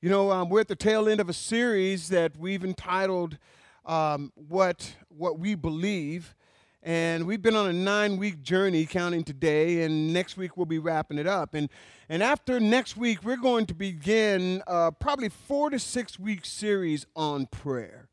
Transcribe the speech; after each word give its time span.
You 0.00 0.10
know, 0.10 0.30
um, 0.30 0.48
we're 0.48 0.60
at 0.60 0.68
the 0.68 0.76
tail 0.76 1.08
end 1.08 1.20
of 1.20 1.28
a 1.28 1.32
series 1.32 2.08
that 2.10 2.36
we've 2.36 2.64
entitled 2.64 3.36
um, 3.84 4.32
"What 4.36 4.94
What 5.08 5.40
We 5.40 5.56
Believe," 5.56 6.36
and 6.84 7.26
we've 7.26 7.42
been 7.42 7.56
on 7.56 7.68
a 7.68 7.72
nine-week 7.72 8.40
journey, 8.40 8.86
counting 8.86 9.24
today, 9.24 9.82
and 9.82 10.12
next 10.12 10.36
week 10.36 10.56
we'll 10.56 10.66
be 10.66 10.78
wrapping 10.78 11.18
it 11.18 11.26
up. 11.26 11.52
and 11.52 11.68
And 12.08 12.22
after 12.22 12.60
next 12.60 12.96
week, 12.96 13.24
we're 13.24 13.38
going 13.38 13.66
to 13.66 13.74
begin 13.74 14.62
uh, 14.68 14.92
probably 14.92 15.30
four 15.30 15.68
to 15.70 15.80
six 15.80 16.16
week 16.16 16.44
series 16.44 17.04
on 17.16 17.46
prayer. 17.46 18.08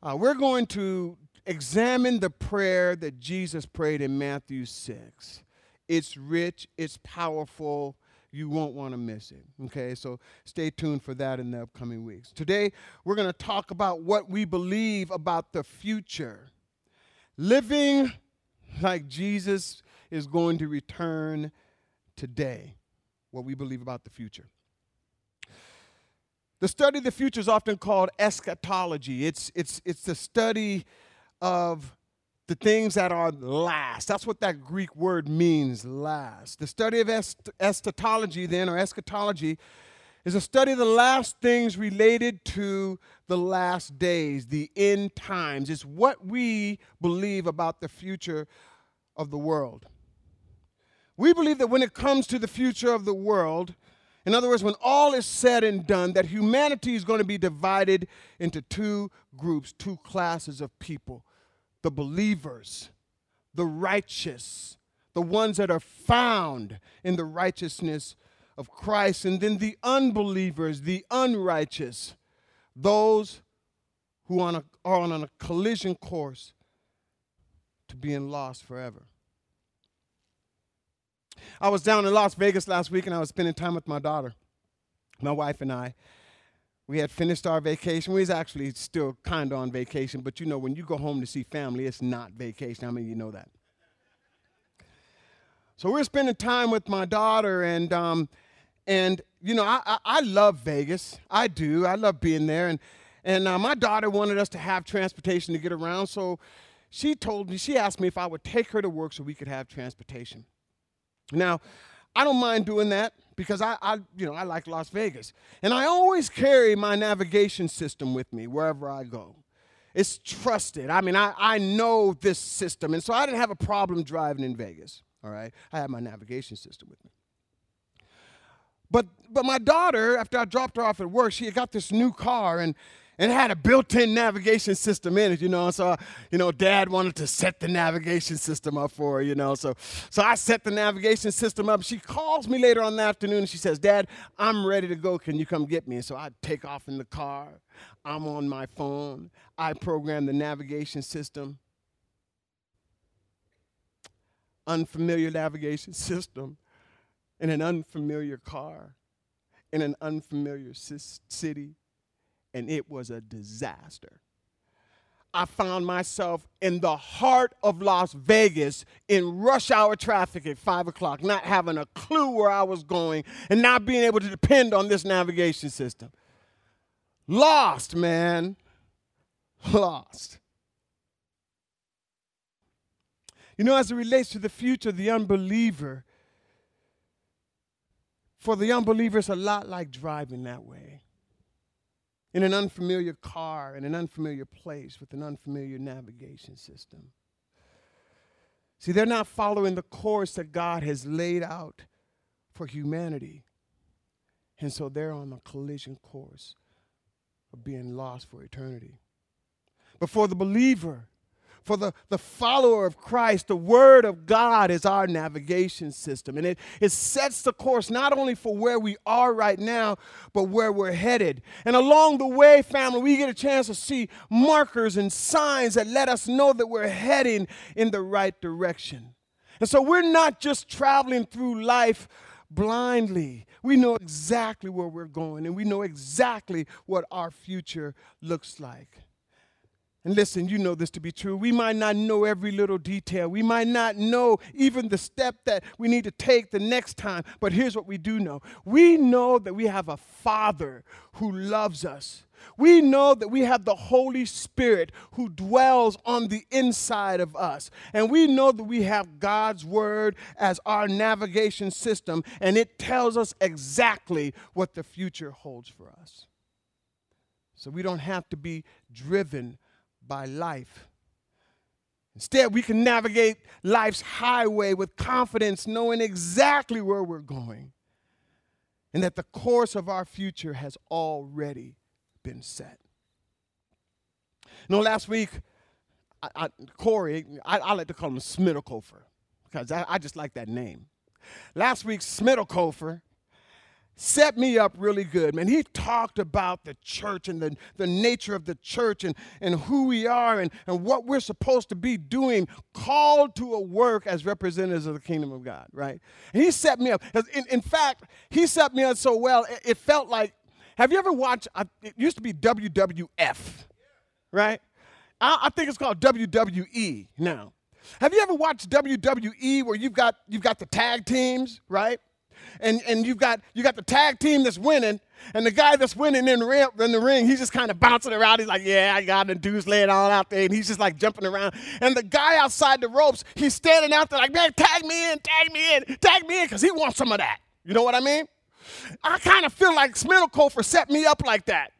Uh, 0.00 0.14
we're 0.16 0.34
going 0.34 0.66
to 0.66 1.16
examine 1.44 2.20
the 2.20 2.30
prayer 2.30 2.94
that 2.94 3.18
Jesus 3.18 3.66
prayed 3.66 4.00
in 4.00 4.16
Matthew 4.16 4.64
six. 4.64 5.42
It's 5.88 6.16
rich, 6.16 6.68
it's 6.78 7.00
powerful 7.02 7.96
you 8.34 8.48
won't 8.48 8.74
want 8.74 8.92
to 8.92 8.98
miss 8.98 9.30
it. 9.30 9.44
Okay, 9.66 9.94
so 9.94 10.18
stay 10.44 10.70
tuned 10.70 11.02
for 11.02 11.14
that 11.14 11.38
in 11.38 11.50
the 11.50 11.62
upcoming 11.62 12.04
weeks. 12.04 12.32
Today, 12.32 12.72
we're 13.04 13.14
going 13.14 13.28
to 13.28 13.32
talk 13.32 13.70
about 13.70 14.02
what 14.02 14.28
we 14.28 14.44
believe 14.44 15.10
about 15.10 15.52
the 15.52 15.62
future. 15.62 16.48
Living 17.36 18.12
like 18.82 19.08
Jesus 19.08 19.82
is 20.10 20.26
going 20.26 20.58
to 20.58 20.68
return 20.68 21.52
today. 22.16 22.74
What 23.30 23.44
we 23.44 23.54
believe 23.54 23.82
about 23.82 24.04
the 24.04 24.10
future. 24.10 24.48
The 26.60 26.68
study 26.68 26.98
of 26.98 27.04
the 27.04 27.10
future 27.10 27.40
is 27.40 27.48
often 27.48 27.76
called 27.76 28.10
eschatology. 28.18 29.26
It's, 29.26 29.52
it's, 29.54 29.82
it's 29.84 30.02
the 30.02 30.14
study 30.14 30.86
of 31.40 31.92
the 32.46 32.54
things 32.54 32.94
that 32.94 33.10
are 33.10 33.30
last. 33.30 34.08
That's 34.08 34.26
what 34.26 34.40
that 34.40 34.60
Greek 34.60 34.94
word 34.94 35.28
means, 35.28 35.84
last. 35.84 36.58
The 36.58 36.66
study 36.66 37.00
of 37.00 37.08
est- 37.08 37.48
eschatology, 37.58 38.46
then, 38.46 38.68
or 38.68 38.76
eschatology, 38.76 39.58
is 40.24 40.34
a 40.34 40.40
study 40.40 40.72
of 40.72 40.78
the 40.78 40.84
last 40.84 41.36
things 41.40 41.76
related 41.78 42.44
to 42.44 42.98
the 43.28 43.38
last 43.38 43.98
days, 43.98 44.46
the 44.46 44.70
end 44.76 45.16
times. 45.16 45.70
It's 45.70 45.84
what 45.84 46.26
we 46.26 46.78
believe 47.00 47.46
about 47.46 47.80
the 47.80 47.88
future 47.88 48.46
of 49.16 49.30
the 49.30 49.38
world. 49.38 49.86
We 51.16 51.32
believe 51.32 51.58
that 51.58 51.68
when 51.68 51.82
it 51.82 51.94
comes 51.94 52.26
to 52.28 52.38
the 52.38 52.48
future 52.48 52.92
of 52.92 53.04
the 53.04 53.14
world, 53.14 53.74
in 54.26 54.34
other 54.34 54.48
words, 54.48 54.64
when 54.64 54.74
all 54.82 55.14
is 55.14 55.26
said 55.26 55.62
and 55.62 55.86
done, 55.86 56.14
that 56.14 56.26
humanity 56.26 56.94
is 56.94 57.04
going 57.04 57.18
to 57.18 57.24
be 57.24 57.38
divided 57.38 58.08
into 58.38 58.62
two 58.62 59.10
groups, 59.36 59.72
two 59.72 59.98
classes 60.04 60.60
of 60.60 60.76
people 60.78 61.24
the 61.84 61.90
believers, 61.90 62.88
the 63.54 63.66
righteous, 63.66 64.78
the 65.12 65.20
ones 65.20 65.58
that 65.58 65.70
are 65.70 65.78
found 65.78 66.80
in 67.04 67.16
the 67.16 67.26
righteousness 67.26 68.16
of 68.56 68.70
Christ, 68.70 69.26
and 69.26 69.38
then 69.38 69.58
the 69.58 69.76
unbelievers, 69.82 70.80
the 70.80 71.04
unrighteous, 71.10 72.14
those 72.74 73.42
who 74.26 74.40
are 74.40 74.48
on 74.48 74.54
a, 74.56 74.64
are 74.82 75.00
on 75.00 75.12
a 75.12 75.28
collision 75.38 75.94
course 75.94 76.54
to 77.88 77.96
being 77.96 78.30
lost 78.30 78.64
forever. 78.64 79.02
I 81.60 81.68
was 81.68 81.82
down 81.82 82.06
in 82.06 82.14
Las 82.14 82.34
Vegas 82.34 82.66
last 82.66 82.90
week 82.90 83.04
and 83.04 83.14
I 83.14 83.18
was 83.18 83.28
spending 83.28 83.52
time 83.52 83.74
with 83.74 83.86
my 83.86 83.98
daughter, 83.98 84.32
my 85.20 85.32
wife 85.32 85.60
and 85.60 85.70
I. 85.70 85.94
We 86.86 86.98
had 86.98 87.10
finished 87.10 87.46
our 87.46 87.60
vacation. 87.60 88.12
We 88.12 88.20
was 88.20 88.30
actually 88.30 88.70
still 88.72 89.16
kind 89.22 89.52
of 89.52 89.58
on 89.58 89.70
vacation, 89.70 90.20
but 90.20 90.38
you 90.38 90.46
know, 90.46 90.58
when 90.58 90.74
you 90.74 90.84
go 90.84 90.98
home 90.98 91.20
to 91.20 91.26
see 91.26 91.42
family, 91.44 91.86
it's 91.86 92.02
not 92.02 92.32
vacation. 92.32 92.86
Many 92.92 93.06
of 93.06 93.08
you 93.08 93.14
know 93.14 93.30
that? 93.30 93.48
So 95.76 95.90
we're 95.90 96.04
spending 96.04 96.34
time 96.34 96.70
with 96.70 96.88
my 96.88 97.04
daughter, 97.04 97.62
and 97.62 97.92
um, 97.92 98.28
and 98.86 99.20
you 99.42 99.54
know, 99.54 99.64
I, 99.64 99.80
I, 99.86 99.98
I 100.04 100.20
love 100.20 100.58
Vegas. 100.58 101.18
I 101.30 101.48
do. 101.48 101.86
I 101.86 101.94
love 101.94 102.20
being 102.20 102.46
there, 102.46 102.68
and 102.68 102.78
and 103.24 103.48
uh, 103.48 103.58
my 103.58 103.74
daughter 103.74 104.10
wanted 104.10 104.38
us 104.38 104.50
to 104.50 104.58
have 104.58 104.84
transportation 104.84 105.54
to 105.54 105.58
get 105.58 105.72
around, 105.72 106.08
so 106.08 106.38
she 106.90 107.14
told 107.14 107.50
me 107.50 107.56
she 107.56 107.76
asked 107.76 107.98
me 107.98 108.06
if 108.06 108.18
I 108.18 108.26
would 108.26 108.44
take 108.44 108.68
her 108.68 108.82
to 108.82 108.88
work 108.88 109.14
so 109.14 109.24
we 109.24 109.34
could 109.34 109.48
have 109.48 109.66
transportation. 109.66 110.44
Now, 111.32 111.60
I 112.14 112.22
don't 112.22 112.38
mind 112.38 112.66
doing 112.66 112.90
that 112.90 113.14
because 113.36 113.60
I, 113.60 113.76
I, 113.80 113.98
you 114.16 114.26
know, 114.26 114.34
I 114.34 114.44
like 114.44 114.66
Las 114.66 114.90
Vegas. 114.90 115.32
And 115.62 115.72
I 115.72 115.86
always 115.86 116.28
carry 116.28 116.74
my 116.76 116.94
navigation 116.96 117.68
system 117.68 118.14
with 118.14 118.32
me 118.32 118.46
wherever 118.46 118.88
I 118.88 119.04
go. 119.04 119.36
It's 119.94 120.18
trusted. 120.18 120.90
I 120.90 121.00
mean, 121.00 121.16
I, 121.16 121.34
I 121.36 121.58
know 121.58 122.14
this 122.14 122.38
system. 122.38 122.94
And 122.94 123.02
so 123.02 123.14
I 123.14 123.26
didn't 123.26 123.40
have 123.40 123.50
a 123.50 123.56
problem 123.56 124.02
driving 124.02 124.44
in 124.44 124.56
Vegas. 124.56 125.02
All 125.22 125.30
right. 125.30 125.52
I 125.72 125.78
had 125.78 125.90
my 125.90 126.00
navigation 126.00 126.56
system 126.56 126.88
with 126.90 127.02
me. 127.04 127.10
But 128.90 129.06
but 129.30 129.44
my 129.44 129.58
daughter, 129.58 130.16
after 130.16 130.38
I 130.38 130.44
dropped 130.44 130.76
her 130.76 130.82
off 130.82 131.00
at 131.00 131.10
work, 131.10 131.32
she 131.32 131.46
had 131.46 131.54
got 131.54 131.72
this 131.72 131.90
new 131.90 132.12
car 132.12 132.60
and 132.60 132.76
and 133.18 133.30
it 133.30 133.34
had 133.34 133.50
a 133.50 133.56
built-in 133.56 134.12
navigation 134.14 134.74
system 134.74 135.16
in 135.18 135.32
it, 135.32 135.40
you 135.40 135.48
know. 135.48 135.70
So, 135.70 135.96
you 136.30 136.38
know, 136.38 136.50
Dad 136.50 136.88
wanted 136.88 137.14
to 137.16 137.26
set 137.26 137.60
the 137.60 137.68
navigation 137.68 138.36
system 138.36 138.76
up 138.76 138.90
for 138.90 139.14
her, 139.14 139.22
you 139.22 139.34
know. 139.34 139.54
So, 139.54 139.74
so 140.10 140.22
I 140.22 140.34
set 140.34 140.64
the 140.64 140.70
navigation 140.70 141.30
system 141.30 141.68
up. 141.68 141.82
She 141.82 141.98
calls 141.98 142.48
me 142.48 142.58
later 142.58 142.82
on 142.82 142.96
the 142.96 143.02
afternoon 143.02 143.38
and 143.38 143.48
she 143.48 143.58
says, 143.58 143.78
"Dad, 143.78 144.08
I'm 144.38 144.66
ready 144.66 144.88
to 144.88 144.96
go. 144.96 145.18
Can 145.18 145.38
you 145.38 145.46
come 145.46 145.66
get 145.66 145.86
me?" 145.86 145.96
And 145.96 146.04
so 146.04 146.16
I 146.16 146.30
take 146.42 146.64
off 146.64 146.88
in 146.88 146.98
the 146.98 147.04
car. 147.04 147.60
I'm 148.04 148.26
on 148.26 148.48
my 148.48 148.66
phone. 148.66 149.30
I 149.56 149.72
program 149.74 150.26
the 150.26 150.32
navigation 150.32 151.02
system. 151.02 151.58
Unfamiliar 154.66 155.30
navigation 155.30 155.92
system 155.92 156.56
in 157.38 157.50
an 157.50 157.60
unfamiliar 157.60 158.38
car 158.38 158.94
in 159.74 159.82
an 159.82 159.96
unfamiliar 160.00 160.72
city 160.72 161.74
and 162.54 162.70
it 162.70 162.88
was 162.88 163.10
a 163.10 163.20
disaster. 163.20 164.20
I 165.34 165.46
found 165.46 165.84
myself 165.84 166.46
in 166.62 166.78
the 166.78 166.96
heart 166.96 167.54
of 167.60 167.82
Las 167.82 168.12
Vegas 168.12 168.84
in 169.08 169.40
rush 169.40 169.72
hour 169.72 169.96
traffic 169.96 170.46
at 170.46 170.56
five 170.56 170.86
o'clock, 170.86 171.24
not 171.24 171.42
having 171.42 171.76
a 171.76 171.86
clue 171.86 172.30
where 172.30 172.50
I 172.50 172.62
was 172.62 172.84
going 172.84 173.24
and 173.50 173.60
not 173.60 173.84
being 173.84 174.04
able 174.04 174.20
to 174.20 174.30
depend 174.30 174.72
on 174.72 174.86
this 174.86 175.04
navigation 175.04 175.70
system. 175.70 176.12
Lost, 177.26 177.96
man. 177.96 178.56
Lost. 179.72 180.38
You 183.58 183.64
know, 183.64 183.76
as 183.76 183.90
it 183.90 183.96
relates 183.96 184.30
to 184.30 184.38
the 184.38 184.48
future, 184.48 184.92
the 184.92 185.10
unbeliever, 185.10 186.04
for 188.38 188.54
the 188.54 188.70
unbeliever, 188.70 189.18
it's 189.18 189.28
a 189.28 189.34
lot 189.34 189.68
like 189.68 189.90
driving 189.90 190.44
that 190.44 190.64
way 190.64 191.03
in 192.34 192.42
an 192.42 192.52
unfamiliar 192.52 193.14
car, 193.14 193.76
in 193.76 193.84
an 193.84 193.94
unfamiliar 193.94 194.44
place, 194.44 195.00
with 195.00 195.12
an 195.12 195.22
unfamiliar 195.22 195.78
navigation 195.78 196.56
system. 196.56 197.12
See, 198.78 198.90
they're 198.90 199.06
not 199.06 199.28
following 199.28 199.76
the 199.76 199.82
course 199.82 200.34
that 200.34 200.50
God 200.52 200.82
has 200.82 201.06
laid 201.06 201.44
out 201.44 201.82
for 202.52 202.66
humanity. 202.66 203.44
And 204.60 204.72
so 204.72 204.88
they're 204.88 205.12
on 205.12 205.32
a 205.32 205.48
collision 205.48 205.96
course 205.96 206.56
of 207.52 207.62
being 207.62 207.96
lost 207.96 208.28
for 208.28 208.42
eternity. 208.42 208.98
But 210.00 210.10
for 210.10 210.26
the 210.26 210.34
believer, 210.34 211.06
for 211.64 211.76
the, 211.76 211.92
the 212.10 212.18
follower 212.18 212.86
of 212.86 212.96
Christ, 212.96 213.48
the 213.48 213.56
Word 213.56 214.04
of 214.04 214.26
God 214.26 214.70
is 214.70 214.84
our 214.84 215.06
navigation 215.06 215.92
system. 215.92 216.36
And 216.36 216.46
it, 216.46 216.58
it 216.80 216.92
sets 216.92 217.42
the 217.42 217.52
course 217.52 217.90
not 217.90 218.16
only 218.16 218.34
for 218.34 218.54
where 218.56 218.78
we 218.78 218.96
are 219.06 219.32
right 219.32 219.58
now, 219.58 219.96
but 220.32 220.44
where 220.44 220.70
we're 220.70 220.92
headed. 220.92 221.42
And 221.64 221.74
along 221.74 222.18
the 222.18 222.26
way, 222.26 222.62
family, 222.62 223.00
we 223.00 223.16
get 223.16 223.28
a 223.28 223.34
chance 223.34 223.66
to 223.68 223.74
see 223.74 224.08
markers 224.28 224.96
and 224.96 225.12
signs 225.12 225.74
that 225.74 225.86
let 225.86 226.08
us 226.08 226.28
know 226.28 226.52
that 226.52 226.66
we're 226.66 226.88
heading 226.88 227.48
in 227.74 227.90
the 227.90 228.02
right 228.02 228.38
direction. 228.40 229.14
And 229.60 229.68
so 229.68 229.80
we're 229.80 230.02
not 230.02 230.40
just 230.40 230.68
traveling 230.68 231.24
through 231.24 231.62
life 231.62 232.08
blindly. 232.50 233.46
We 233.62 233.76
know 233.76 233.94
exactly 233.94 234.68
where 234.68 234.88
we're 234.88 235.06
going, 235.06 235.46
and 235.46 235.56
we 235.56 235.64
know 235.64 235.82
exactly 235.82 236.66
what 236.86 237.04
our 237.10 237.30
future 237.30 237.94
looks 238.20 238.60
like. 238.60 238.98
And 240.04 240.14
listen, 240.14 240.48
you 240.48 240.58
know 240.58 240.74
this 240.74 240.90
to 240.90 241.00
be 241.00 241.12
true. 241.12 241.34
We 241.34 241.50
might 241.50 241.76
not 241.76 241.96
know 241.96 242.24
every 242.24 242.50
little 242.50 242.76
detail. 242.76 243.28
We 243.28 243.42
might 243.42 243.68
not 243.68 243.96
know 243.96 244.38
even 244.52 244.88
the 244.88 244.98
step 244.98 245.36
that 245.46 245.64
we 245.78 245.88
need 245.88 246.04
to 246.04 246.10
take 246.10 246.50
the 246.50 246.58
next 246.58 246.98
time. 246.98 247.24
But 247.40 247.52
here's 247.54 247.74
what 247.74 247.86
we 247.86 247.96
do 247.96 248.20
know 248.20 248.42
we 248.66 248.98
know 248.98 249.38
that 249.38 249.54
we 249.54 249.66
have 249.66 249.88
a 249.88 249.96
Father 249.96 250.84
who 251.14 251.32
loves 251.32 251.86
us. 251.86 252.24
We 252.58 252.82
know 252.82 253.14
that 253.14 253.28
we 253.28 253.40
have 253.42 253.64
the 253.64 253.74
Holy 253.74 254.26
Spirit 254.26 254.92
who 255.12 255.30
dwells 255.30 255.96
on 256.04 256.28
the 256.28 256.44
inside 256.50 257.20
of 257.20 257.34
us. 257.34 257.70
And 257.94 258.10
we 258.10 258.26
know 258.26 258.52
that 258.52 258.64
we 258.64 258.82
have 258.82 259.18
God's 259.18 259.64
Word 259.64 260.16
as 260.36 260.60
our 260.66 260.86
navigation 260.86 261.70
system, 261.70 262.22
and 262.42 262.58
it 262.58 262.78
tells 262.78 263.16
us 263.16 263.34
exactly 263.40 264.34
what 264.52 264.74
the 264.74 264.84
future 264.84 265.30
holds 265.30 265.70
for 265.70 265.88
us. 266.02 266.26
So 267.54 267.70
we 267.70 267.80
don't 267.80 268.00
have 268.00 268.28
to 268.28 268.36
be 268.36 268.64
driven 268.92 269.56
by 270.06 270.24
life. 270.26 270.88
Instead, 272.14 272.54
we 272.54 272.62
can 272.62 272.84
navigate 272.84 273.38
life's 273.62 274.00
highway 274.00 274.72
with 274.72 274.94
confidence, 274.96 275.66
knowing 275.66 276.00
exactly 276.00 276.80
where 276.80 277.02
we're 277.02 277.18
going. 277.18 277.72
and 278.92 279.02
that 279.02 279.16
the 279.16 279.24
course 279.24 279.74
of 279.74 279.88
our 279.88 280.04
future 280.04 280.52
has 280.52 280.78
already 280.88 281.74
been 282.22 282.40
set. 282.40 282.78
You 284.68 284.76
know, 284.76 284.80
last 284.80 285.08
week, 285.08 285.30
I, 286.22 286.28
I, 286.36 286.48
Corey, 286.78 287.26
I, 287.44 287.58
I, 287.58 287.72
like 287.72 287.88
to 287.88 287.94
call 287.94 288.10
him 288.10 288.18
Smiddlekofer 288.18 289.02
because 289.50 289.72
I, 289.72 289.98
just 289.98 290.14
like 290.14 290.34
that 290.34 290.48
name. 290.48 290.86
Last 291.56 291.84
week, 291.84 292.00
Smiddlekofer 292.00 293.00
set 293.96 294.36
me 294.36 294.58
up 294.58 294.74
really 294.76 295.04
good, 295.04 295.34
man. 295.34 295.48
He 295.48 295.62
talked 295.62 296.18
about 296.18 296.64
the 296.64 296.76
church 296.82 297.28
and 297.28 297.40
the, 297.40 297.56
the 297.76 297.86
nature 297.86 298.34
of 298.34 298.44
the 298.44 298.56
church 298.56 299.04
and, 299.04 299.14
and 299.40 299.60
who 299.60 299.86
we 299.86 300.06
are 300.06 300.40
and, 300.40 300.50
and 300.66 300.84
what 300.84 301.06
we're 301.06 301.20
supposed 301.20 301.68
to 301.70 301.74
be 301.74 301.96
doing, 301.96 302.48
called 302.72 303.36
to 303.36 303.54
a 303.54 303.60
work 303.60 304.06
as 304.06 304.26
representatives 304.26 304.86
of 304.86 304.94
the 304.94 305.00
kingdom 305.00 305.32
of 305.32 305.42
God, 305.42 305.66
right? 305.72 306.00
And 306.32 306.42
he 306.42 306.50
set 306.50 306.80
me 306.80 306.90
up. 306.90 307.02
In, 307.32 307.44
in 307.50 307.60
fact, 307.60 308.04
he 308.30 308.46
set 308.46 308.74
me 308.74 308.82
up 308.82 308.96
so 308.96 309.16
well, 309.16 309.44
it, 309.44 309.60
it 309.64 309.76
felt 309.76 310.08
like, 310.08 310.34
have 310.76 310.90
you 310.92 310.98
ever 310.98 311.12
watched, 311.12 311.46
it 311.82 311.94
used 311.96 312.16
to 312.16 312.22
be 312.22 312.32
WWF, 312.32 313.66
right? 314.32 314.60
I, 315.20 315.38
I 315.42 315.50
think 315.50 315.68
it's 315.68 315.78
called 315.78 316.00
WWE 316.00 317.08
now. 317.18 317.52
Have 318.00 318.14
you 318.14 318.20
ever 318.20 318.34
watched 318.34 318.70
WWE 318.70 319.64
where 319.64 319.76
you've 319.76 319.92
got, 319.92 320.16
you've 320.26 320.42
got 320.42 320.58
the 320.58 320.66
tag 320.66 321.04
teams, 321.04 321.60
right? 321.68 322.00
And, 322.60 322.80
and 322.86 323.06
you've 323.06 323.18
got 323.18 323.40
you 323.52 323.62
got 323.62 323.76
the 323.76 323.82
tag 323.82 324.18
team 324.18 324.44
that's 324.44 324.58
winning, 324.58 325.00
and 325.34 325.46
the 325.46 325.50
guy 325.50 325.76
that's 325.76 325.96
winning 325.96 326.28
in 326.28 326.40
the 326.40 326.46
ring, 326.46 326.66
in 326.78 326.92
the 326.92 327.00
ring 327.00 327.26
he's 327.26 327.38
just 327.38 327.52
kind 327.52 327.70
of 327.70 327.80
bouncing 327.80 328.12
around. 328.12 328.40
He's 328.40 328.48
like, 328.48 328.62
yeah, 328.64 328.92
I 328.94 329.04
got 329.04 329.26
the 329.26 329.34
dudes 329.34 329.66
laying 329.66 329.90
all 329.90 330.10
out 330.10 330.30
there, 330.30 330.44
and 330.44 330.52
he's 330.52 330.68
just 330.68 330.80
like 330.80 330.96
jumping 330.96 331.26
around. 331.26 331.54
And 331.80 331.96
the 331.96 332.02
guy 332.02 332.36
outside 332.36 332.80
the 332.80 332.88
ropes, 332.88 333.24
he's 333.34 333.54
standing 333.54 333.92
out 333.92 334.10
there 334.10 334.18
like, 334.18 334.32
man, 334.32 334.52
tag 334.54 334.84
me 334.84 335.12
in, 335.12 335.18
tag 335.18 335.52
me 335.52 335.76
in, 335.76 335.96
tag 336.00 336.26
me 336.26 336.40
in, 336.40 336.46
because 336.46 336.62
he 336.62 336.70
wants 336.70 336.96
some 336.96 337.12
of 337.12 337.18
that. 337.18 337.38
You 337.64 337.74
know 337.74 337.82
what 337.82 337.94
I 337.94 338.00
mean? 338.00 338.26
I 339.02 339.18
kind 339.18 339.44
of 339.44 339.52
feel 339.52 339.74
like 339.74 339.94
Smiddlekofer 339.94 340.64
set 340.64 340.90
me 340.90 341.04
up 341.04 341.22
like 341.24 341.46
that. 341.46 341.72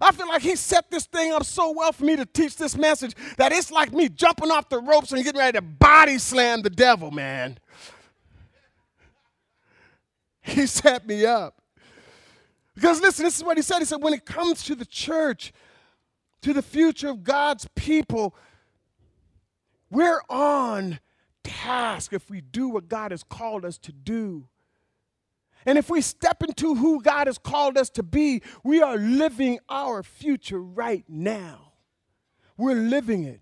I 0.00 0.10
feel 0.10 0.26
like 0.28 0.42
he 0.42 0.56
set 0.56 0.90
this 0.90 1.06
thing 1.06 1.32
up 1.32 1.44
so 1.44 1.70
well 1.70 1.92
for 1.92 2.04
me 2.04 2.16
to 2.16 2.26
teach 2.26 2.56
this 2.56 2.76
message 2.76 3.14
that 3.36 3.52
it's 3.52 3.70
like 3.70 3.92
me 3.92 4.08
jumping 4.08 4.50
off 4.50 4.68
the 4.68 4.80
ropes 4.80 5.12
and 5.12 5.22
getting 5.22 5.38
ready 5.38 5.58
to 5.58 5.62
body 5.62 6.18
slam 6.18 6.62
the 6.62 6.70
devil, 6.70 7.12
man. 7.12 7.58
He 10.52 10.66
set 10.66 11.06
me 11.06 11.24
up. 11.24 11.62
Because 12.74 13.00
listen, 13.00 13.24
this 13.24 13.36
is 13.36 13.44
what 13.44 13.56
he 13.56 13.62
said. 13.62 13.78
He 13.78 13.84
said, 13.84 14.02
when 14.02 14.14
it 14.14 14.24
comes 14.24 14.64
to 14.64 14.74
the 14.74 14.86
church, 14.86 15.52
to 16.40 16.52
the 16.52 16.62
future 16.62 17.10
of 17.10 17.22
God's 17.22 17.68
people, 17.76 18.34
we're 19.90 20.22
on 20.28 20.98
task 21.44 22.12
if 22.12 22.30
we 22.30 22.40
do 22.40 22.68
what 22.68 22.88
God 22.88 23.10
has 23.10 23.22
called 23.22 23.64
us 23.64 23.78
to 23.78 23.92
do. 23.92 24.48
And 25.64 25.78
if 25.78 25.90
we 25.90 26.00
step 26.00 26.42
into 26.42 26.74
who 26.74 27.00
God 27.02 27.28
has 27.28 27.38
called 27.38 27.78
us 27.78 27.88
to 27.90 28.02
be, 28.02 28.42
we 28.64 28.82
are 28.82 28.96
living 28.96 29.60
our 29.68 30.02
future 30.02 30.60
right 30.60 31.04
now. 31.08 31.74
We're 32.56 32.74
living 32.74 33.24
it. 33.24 33.40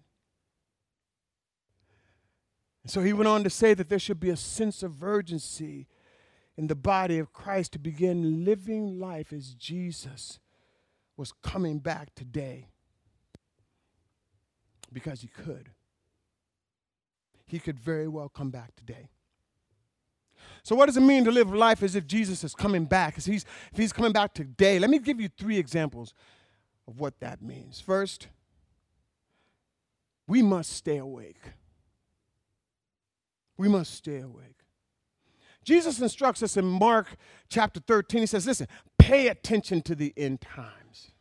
And 2.83 2.91
so 2.91 3.01
he 3.01 3.13
went 3.13 3.29
on 3.29 3.45
to 3.45 3.51
say 3.51 3.75
that 3.75 3.89
there 3.89 3.99
should 3.99 4.21
be 4.21 4.31
a 4.31 4.37
sense 4.37 4.83
of 4.83 5.03
urgency 5.03 5.87
in 6.61 6.67
the 6.67 6.75
body 6.75 7.19
of 7.19 7.33
Christ 7.33 7.73
to 7.73 7.79
begin 7.79 8.45
living 8.45 8.99
life 8.99 9.33
as 9.33 9.55
Jesus 9.55 10.41
was 11.17 11.33
coming 11.43 11.79
back 11.79 12.15
today 12.15 12.69
because 14.93 15.23
he 15.23 15.29
could. 15.29 15.71
He 17.47 17.59
could 17.61 17.81
very 17.81 18.07
well 18.09 18.29
come 18.29 18.51
back 18.51 18.77
today. 18.77 19.09
So, 20.63 20.77
what 20.77 20.85
does 20.85 20.99
it 20.99 21.01
mean 21.01 21.25
to 21.25 21.31
live 21.31 21.51
life 21.51 21.83
as 21.83 21.97
if 21.97 22.07
Jesus 22.07 22.45
is 22.45 22.55
coming 22.55 22.85
back? 22.85 23.17
As 23.17 23.25
he's, 23.25 23.47
if 23.73 23.79
he's 23.79 23.95
coming 23.95 24.13
back 24.13 24.35
today, 24.35 24.79
let 24.79 24.91
me 24.91 24.99
give 24.99 25.19
you 25.19 25.31
three 25.31 25.57
examples 25.57 26.13
of 26.87 27.01
what 27.01 27.19
that 27.21 27.41
means. 27.41 27.81
First, 27.81 28.29
we 30.27 30.43
must 30.43 30.75
stay 30.75 30.99
awake. 30.99 31.41
We 33.57 33.67
must 33.67 33.95
stay 33.95 34.19
awake. 34.19 34.60
Jesus 35.65 36.01
instructs 36.01 36.43
us 36.43 36.57
in 36.57 36.65
Mark 36.65 37.07
chapter 37.49 37.81
13. 37.81 38.21
He 38.23 38.27
says, 38.27 38.47
Listen, 38.47 38.67
pay 38.99 39.29
attention 39.29 39.83
to 39.83 39.95
the 39.95 40.13
end 40.17 40.41
times. 40.41 41.13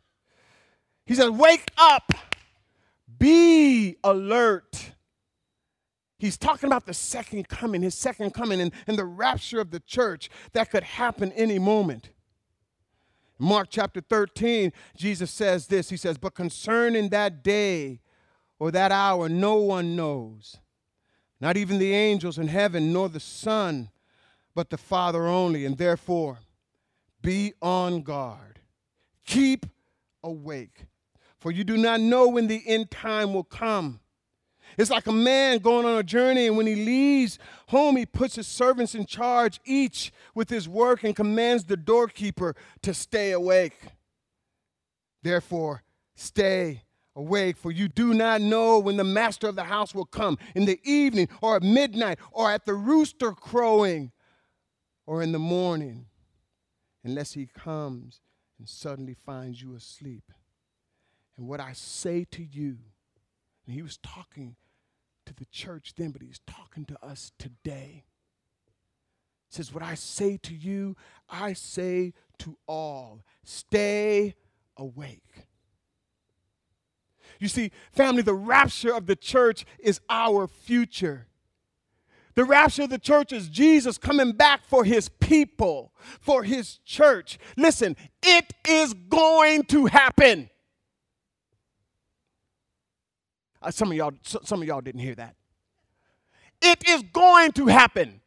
He 1.04 1.14
says, 1.14 1.30
Wake 1.30 1.70
up, 1.76 2.12
be 3.18 3.96
alert. 4.02 4.92
He's 6.18 6.36
talking 6.36 6.66
about 6.66 6.86
the 6.86 6.94
second 6.94 7.48
coming, 7.48 7.82
his 7.82 7.94
second 7.94 8.34
coming, 8.34 8.60
and, 8.60 8.72
and 8.86 8.98
the 8.98 9.06
rapture 9.06 9.60
of 9.60 9.70
the 9.70 9.80
church 9.80 10.28
that 10.52 10.70
could 10.70 10.82
happen 10.82 11.32
any 11.32 11.58
moment. 11.58 12.10
Mark 13.38 13.68
chapter 13.70 14.02
13, 14.02 14.70
Jesus 14.96 15.30
says 15.30 15.66
this 15.66 15.88
He 15.88 15.96
says, 15.96 16.18
But 16.18 16.34
concerning 16.34 17.08
that 17.08 17.42
day 17.42 18.00
or 18.58 18.70
that 18.70 18.92
hour, 18.92 19.28
no 19.28 19.56
one 19.56 19.96
knows, 19.96 20.58
not 21.40 21.56
even 21.56 21.78
the 21.78 21.94
angels 21.94 22.38
in 22.38 22.48
heaven, 22.48 22.92
nor 22.92 23.08
the 23.08 23.20
Son 23.20 23.88
but 24.54 24.70
the 24.70 24.78
Father 24.78 25.26
only. 25.26 25.64
And 25.64 25.76
therefore, 25.78 26.38
be 27.22 27.52
on 27.60 28.02
guard. 28.02 28.60
Keep 29.24 29.66
awake. 30.22 30.86
For 31.38 31.50
you 31.50 31.64
do 31.64 31.76
not 31.76 32.00
know 32.00 32.28
when 32.28 32.46
the 32.46 32.62
end 32.66 32.90
time 32.90 33.32
will 33.32 33.44
come. 33.44 34.00
It's 34.78 34.90
like 34.90 35.06
a 35.06 35.12
man 35.12 35.58
going 35.58 35.84
on 35.84 35.96
a 35.96 36.02
journey, 36.02 36.46
and 36.46 36.56
when 36.56 36.66
he 36.66 36.76
leaves 36.76 37.38
home, 37.68 37.96
he 37.96 38.06
puts 38.06 38.36
his 38.36 38.46
servants 38.46 38.94
in 38.94 39.04
charge, 39.04 39.60
each 39.64 40.12
with 40.34 40.48
his 40.48 40.68
work, 40.68 41.02
and 41.02 41.16
commands 41.16 41.64
the 41.64 41.76
doorkeeper 41.76 42.54
to 42.82 42.94
stay 42.94 43.32
awake. 43.32 43.88
Therefore, 45.22 45.82
stay 46.14 46.82
awake, 47.16 47.56
for 47.56 47.72
you 47.72 47.88
do 47.88 48.14
not 48.14 48.40
know 48.40 48.78
when 48.78 48.96
the 48.96 49.04
master 49.04 49.48
of 49.48 49.56
the 49.56 49.64
house 49.64 49.94
will 49.94 50.04
come 50.04 50.38
in 50.54 50.66
the 50.66 50.80
evening, 50.84 51.28
or 51.42 51.56
at 51.56 51.62
midnight, 51.62 52.18
or 52.30 52.50
at 52.50 52.64
the 52.64 52.74
rooster 52.74 53.32
crowing 53.32 54.12
or 55.10 55.22
in 55.22 55.32
the 55.32 55.40
morning 55.40 56.06
unless 57.02 57.32
he 57.32 57.44
comes 57.44 58.20
and 58.60 58.68
suddenly 58.68 59.16
finds 59.26 59.60
you 59.60 59.74
asleep. 59.74 60.30
And 61.36 61.48
what 61.48 61.58
I 61.58 61.72
say 61.72 62.24
to 62.30 62.44
you, 62.44 62.76
and 63.66 63.74
he 63.74 63.82
was 63.82 63.96
talking 63.96 64.54
to 65.26 65.34
the 65.34 65.46
church 65.46 65.94
then, 65.96 66.12
but 66.12 66.22
he's 66.22 66.38
talking 66.46 66.84
to 66.84 67.04
us 67.04 67.32
today. 67.40 68.04
Says, 69.48 69.74
What 69.74 69.82
I 69.82 69.96
say 69.96 70.36
to 70.44 70.54
you, 70.54 70.94
I 71.28 71.54
say 71.54 72.12
to 72.38 72.56
all 72.68 73.24
stay 73.42 74.36
awake. 74.76 75.48
You 77.40 77.48
see, 77.48 77.72
family, 77.90 78.22
the 78.22 78.32
rapture 78.34 78.94
of 78.94 79.06
the 79.06 79.16
church 79.16 79.64
is 79.80 80.00
our 80.08 80.46
future. 80.46 81.26
The 82.40 82.46
rapture 82.46 82.84
of 82.84 82.88
the 82.88 82.98
church 82.98 83.34
is 83.34 83.50
Jesus 83.50 83.98
coming 83.98 84.32
back 84.32 84.64
for 84.64 84.82
his 84.82 85.10
people, 85.10 85.92
for 86.22 86.42
his 86.42 86.78
church. 86.86 87.38
Listen, 87.54 87.98
it 88.22 88.54
is 88.66 88.94
going 88.94 89.64
to 89.64 89.84
happen. 89.84 90.48
Uh, 93.60 93.70
some 93.70 93.90
of 93.90 93.96
y'all 93.98 94.14
some 94.22 94.62
of 94.62 94.66
y'all 94.66 94.80
didn't 94.80 95.02
hear 95.02 95.14
that. 95.16 95.34
It 96.62 96.88
is 96.88 97.02
going 97.12 97.52
to 97.52 97.66
happen. 97.66 98.22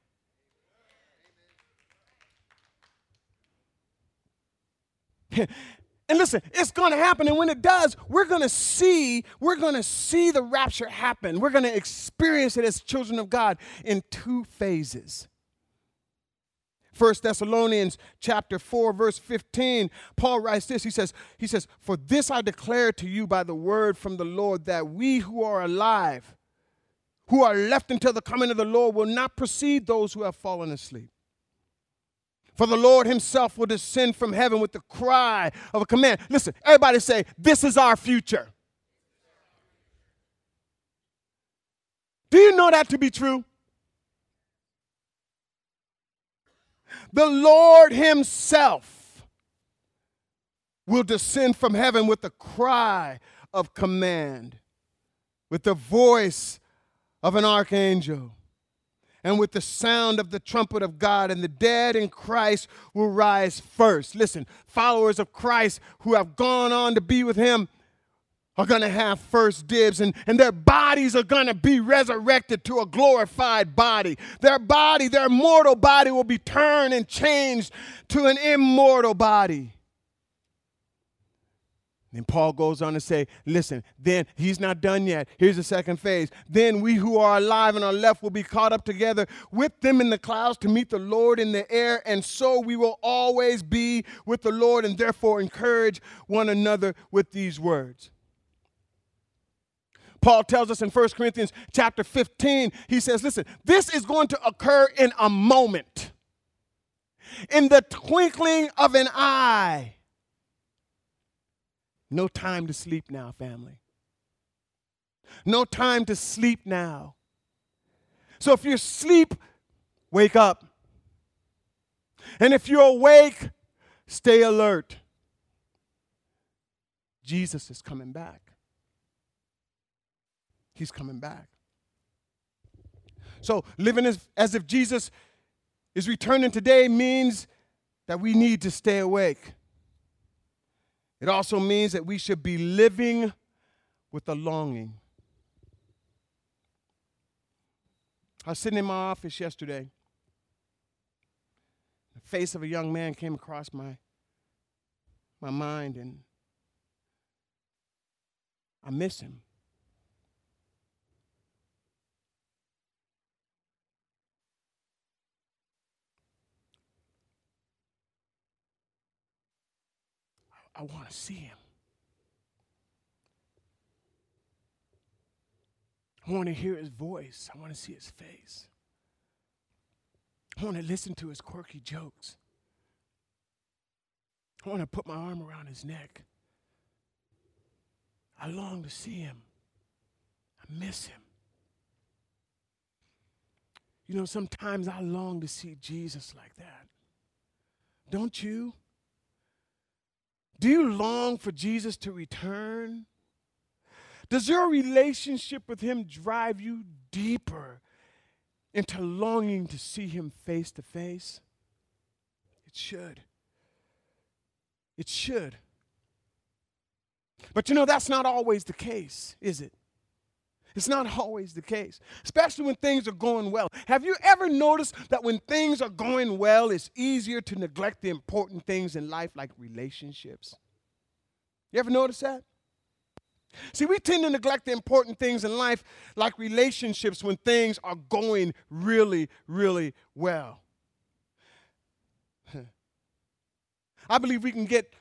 And 6.09 6.17
listen, 6.17 6.41
it's 6.53 6.71
going 6.71 6.91
to 6.91 6.97
happen. 6.97 7.27
And 7.27 7.37
when 7.37 7.49
it 7.49 7.61
does, 7.61 7.95
we're 8.09 8.25
going 8.25 8.41
to 8.41 8.49
see, 8.49 9.23
we're 9.39 9.55
going 9.55 9.75
to 9.75 9.83
see 9.83 10.31
the 10.31 10.43
rapture 10.43 10.87
happen. 10.87 11.39
We're 11.39 11.49
going 11.49 11.63
to 11.63 11.75
experience 11.75 12.57
it 12.57 12.65
as 12.65 12.81
children 12.81 13.19
of 13.19 13.29
God 13.29 13.57
in 13.85 14.03
two 14.11 14.43
phases. 14.43 15.27
First 16.93 17.23
Thessalonians 17.23 17.97
chapter 18.19 18.59
4 18.59 18.93
verse 18.93 19.17
15 19.17 19.89
Paul 20.15 20.41
writes 20.41 20.67
this 20.67 20.83
he 20.83 20.91
says 20.91 21.11
he 21.39 21.47
says 21.47 21.67
for 21.79 21.97
this 21.97 22.29
I 22.29 22.43
declare 22.43 22.91
to 22.93 23.07
you 23.07 23.25
by 23.25 23.43
the 23.43 23.55
word 23.55 23.97
from 23.97 24.17
the 24.17 24.25
Lord 24.25 24.65
that 24.65 24.87
we 24.87 25.17
who 25.17 25.43
are 25.43 25.63
alive 25.63 26.35
who 27.29 27.43
are 27.43 27.55
left 27.55 27.89
until 27.89 28.13
the 28.13 28.21
coming 28.21 28.51
of 28.51 28.57
the 28.57 28.65
Lord 28.65 28.93
will 28.93 29.07
not 29.07 29.35
precede 29.35 29.87
those 29.87 30.13
who 30.13 30.21
have 30.21 30.35
fallen 30.35 30.71
asleep 30.71 31.09
for 32.55 32.67
the 32.67 32.77
Lord 32.77 33.07
himself 33.07 33.57
will 33.57 33.65
descend 33.65 34.15
from 34.15 34.33
heaven 34.33 34.59
with 34.59 34.71
the 34.71 34.81
cry 34.81 35.51
of 35.73 35.81
a 35.81 35.85
command. 35.85 36.19
Listen, 36.29 36.53
everybody 36.63 36.99
say, 36.99 37.25
This 37.37 37.63
is 37.63 37.77
our 37.77 37.95
future. 37.95 38.49
Do 42.29 42.37
you 42.39 42.55
know 42.55 42.71
that 42.71 42.89
to 42.89 42.97
be 42.97 43.09
true? 43.09 43.43
The 47.11 47.27
Lord 47.27 47.93
himself 47.93 49.25
will 50.87 51.03
descend 51.03 51.55
from 51.55 51.73
heaven 51.73 52.07
with 52.07 52.21
the 52.21 52.31
cry 52.31 53.19
of 53.53 53.73
command, 53.73 54.57
with 55.49 55.63
the 55.63 55.75
voice 55.75 56.59
of 57.21 57.35
an 57.35 57.45
archangel 57.45 58.32
and 59.23 59.39
with 59.39 59.51
the 59.51 59.61
sound 59.61 60.19
of 60.19 60.31
the 60.31 60.39
trumpet 60.39 60.83
of 60.83 60.99
God, 60.99 61.31
and 61.31 61.43
the 61.43 61.47
dead 61.47 61.95
in 61.95 62.09
Christ 62.09 62.67
will 62.93 63.09
rise 63.09 63.59
first. 63.59 64.15
Listen, 64.15 64.45
followers 64.65 65.19
of 65.19 65.31
Christ 65.31 65.79
who 65.99 66.15
have 66.15 66.35
gone 66.35 66.71
on 66.71 66.95
to 66.95 67.01
be 67.01 67.23
with 67.23 67.35
Him 67.35 67.69
are 68.57 68.65
going 68.65 68.81
to 68.81 68.89
have 68.89 69.19
first 69.19 69.65
dibs, 69.65 69.99
and, 69.99 70.13
and 70.27 70.39
their 70.39 70.51
bodies 70.51 71.15
are 71.15 71.23
going 71.23 71.47
to 71.47 71.53
be 71.53 71.79
resurrected 71.79 72.63
to 72.65 72.79
a 72.79 72.85
glorified 72.85 73.75
body. 73.75 74.17
Their 74.41 74.59
body, 74.59 75.07
their 75.07 75.29
mortal 75.29 75.75
body, 75.75 76.11
will 76.11 76.23
be 76.23 76.37
turned 76.37 76.93
and 76.93 77.07
changed 77.07 77.71
to 78.09 78.25
an 78.25 78.37
immortal 78.37 79.15
body. 79.15 79.71
Then 82.13 82.25
Paul 82.25 82.53
goes 82.53 82.83
on 82.83 82.93
to 82.93 82.99
say, 82.99 83.25
listen, 83.47 83.83
then 83.97 84.27
he's 84.35 84.59
not 84.59 84.81
done 84.81 85.07
yet. 85.07 85.27
Here's 85.39 85.55
the 85.55 85.63
second 85.63 85.99
phase. 85.99 86.29
Then 86.47 86.79
we 86.79 86.93
who 86.93 87.17
are 87.17 87.37
alive 87.37 87.75
and 87.75 87.83
are 87.83 87.91
left 87.91 88.21
will 88.21 88.29
be 88.29 88.43
caught 88.43 88.71
up 88.71 88.85
together 88.85 89.25
with 89.51 89.81
them 89.81 89.99
in 89.99 90.11
the 90.11 90.19
clouds 90.19 90.59
to 90.59 90.69
meet 90.69 90.91
the 90.91 90.99
Lord 90.99 91.39
in 91.39 91.51
the 91.51 91.69
air, 91.71 92.03
and 92.05 92.23
so 92.23 92.59
we 92.59 92.75
will 92.75 92.99
always 93.01 93.63
be 93.63 94.05
with 94.27 94.43
the 94.43 94.51
Lord, 94.51 94.85
and 94.85 94.95
therefore 94.95 95.41
encourage 95.41 96.01
one 96.27 96.49
another 96.49 96.93
with 97.09 97.31
these 97.31 97.59
words. 97.59 98.11
Paul 100.21 100.43
tells 100.43 100.69
us 100.69 100.83
in 100.83 100.89
1 100.89 101.09
Corinthians 101.09 101.51
chapter 101.73 102.03
15, 102.03 102.71
he 102.87 102.99
says, 102.99 103.23
listen, 103.23 103.45
this 103.65 103.93
is 103.93 104.05
going 104.05 104.27
to 104.27 104.45
occur 104.45 104.87
in 104.97 105.11
a 105.19 105.29
moment, 105.29 106.11
in 107.49 107.69
the 107.69 107.81
twinkling 107.89 108.69
of 108.77 108.93
an 108.93 109.09
eye. 109.13 109.95
No 112.13 112.27
time 112.27 112.67
to 112.67 112.73
sleep 112.73 113.09
now, 113.09 113.33
family. 113.39 113.79
No 115.47 115.65
time 115.65 116.05
to 116.05 116.15
sleep 116.15 116.59
now. 116.63 117.15
So 118.37 118.53
if 118.53 118.63
you're 118.63 118.75
asleep, 118.75 119.33
wake 120.11 120.35
up. 120.35 120.63
And 122.39 122.53
if 122.53 122.69
you're 122.69 122.83
awake, 122.83 123.49
stay 124.05 124.43
alert. 124.43 124.97
Jesus 127.23 127.71
is 127.71 127.81
coming 127.81 128.11
back. 128.11 128.51
He's 130.75 130.91
coming 130.91 131.19
back. 131.19 131.47
So 133.41 133.63
living 133.79 134.05
as, 134.05 134.19
as 134.37 134.53
if 134.53 134.67
Jesus 134.67 135.09
is 135.95 136.07
returning 136.07 136.51
today 136.51 136.87
means 136.87 137.47
that 138.05 138.19
we 138.19 138.35
need 138.35 138.61
to 138.61 138.69
stay 138.69 138.99
awake. 138.99 139.53
It 141.23 141.29
also 141.29 141.57
means 141.57 141.93
that 141.93 142.05
we 142.05 142.17
should 142.17 142.43
be 142.43 142.57
living 142.57 143.31
with 144.11 144.27
a 144.27 144.35
longing. 144.35 144.95
I 148.45 148.49
was 148.49 148.59
sitting 148.59 148.77
in 148.77 148.83
my 148.83 148.93
office 148.93 149.39
yesterday. 149.39 149.89
The 152.13 152.19
face 152.19 152.55
of 152.55 152.63
a 152.63 152.67
young 152.67 152.91
man 152.91 153.13
came 153.13 153.35
across 153.35 153.71
my, 153.71 153.95
my 155.39 155.49
mind, 155.49 155.95
and 155.95 156.19
I 158.83 158.89
miss 158.89 159.21
him. 159.21 159.42
I 170.75 170.83
want 170.83 171.07
to 171.07 171.13
see 171.13 171.35
him. 171.35 171.57
I 176.27 176.31
want 176.31 176.47
to 176.47 176.53
hear 176.53 176.75
his 176.75 176.89
voice. 176.89 177.49
I 177.53 177.59
want 177.59 177.73
to 177.73 177.79
see 177.79 177.93
his 177.93 178.09
face. 178.09 178.67
I 180.57 180.63
want 180.63 180.77
to 180.77 180.83
listen 180.83 181.13
to 181.15 181.27
his 181.27 181.41
quirky 181.41 181.79
jokes. 181.79 182.37
I 184.65 184.69
want 184.69 184.81
to 184.81 184.87
put 184.87 185.05
my 185.05 185.15
arm 185.15 185.41
around 185.41 185.67
his 185.67 185.83
neck. 185.83 186.23
I 188.39 188.47
long 188.47 188.83
to 188.83 188.89
see 188.89 189.15
him. 189.15 189.41
I 190.61 190.73
miss 190.73 191.07
him. 191.07 191.21
You 194.07 194.15
know, 194.15 194.25
sometimes 194.25 194.87
I 194.87 195.01
long 195.01 195.41
to 195.41 195.47
see 195.47 195.75
Jesus 195.79 196.33
like 196.35 196.55
that. 196.55 196.87
Don't 198.09 198.41
you? 198.41 198.73
Do 200.63 200.69
you 200.69 200.93
long 200.93 201.37
for 201.37 201.51
Jesus 201.51 201.97
to 201.97 202.13
return? 202.13 203.05
Does 204.29 204.47
your 204.47 204.69
relationship 204.69 205.63
with 205.67 205.81
Him 205.81 206.03
drive 206.03 206.61
you 206.61 206.85
deeper 207.11 207.81
into 208.73 209.01
longing 209.01 209.67
to 209.67 209.77
see 209.77 210.07
Him 210.07 210.31
face 210.45 210.71
to 210.71 210.81
face? 210.81 211.41
It 212.65 212.77
should. 212.77 213.19
It 214.97 215.09
should. 215.09 215.57
But 217.53 217.67
you 217.67 217.75
know, 217.75 217.83
that's 217.83 218.07
not 218.07 218.25
always 218.25 218.63
the 218.63 218.71
case, 218.71 219.35
is 219.41 219.59
it? 219.59 219.73
It's 220.75 220.87
not 220.87 221.17
always 221.17 221.53
the 221.53 221.61
case, 221.61 221.99
especially 222.23 222.65
when 222.65 222.75
things 222.75 223.07
are 223.07 223.13
going 223.13 223.51
well. 223.51 223.69
Have 223.87 224.03
you 224.03 224.15
ever 224.23 224.49
noticed 224.49 224.95
that 225.09 225.23
when 225.23 225.39
things 225.39 225.81
are 225.81 225.89
going 225.89 226.37
well, 226.37 226.71
it's 226.71 226.89
easier 226.95 227.41
to 227.41 227.55
neglect 227.55 228.01
the 228.01 228.09
important 228.09 228.65
things 228.65 228.95
in 228.95 229.09
life 229.09 229.31
like 229.35 229.51
relationships? 229.57 230.55
You 231.71 231.79
ever 231.79 231.91
notice 231.91 232.19
that? 232.21 232.43
See, 233.71 233.85
we 233.85 233.99
tend 233.99 234.23
to 234.23 234.29
neglect 234.29 234.65
the 234.65 234.71
important 234.71 235.19
things 235.19 235.43
in 235.43 235.57
life 235.57 235.83
like 236.15 236.37
relationships 236.39 237.23
when 237.23 237.37
things 237.37 237.79
are 237.83 237.95
going 237.95 238.53
really, 238.69 239.29
really 239.47 239.93
well. 240.15 240.63
I 244.09 244.17
believe 244.17 244.43
we 244.43 244.51
can 244.51 244.65
get 244.65 244.91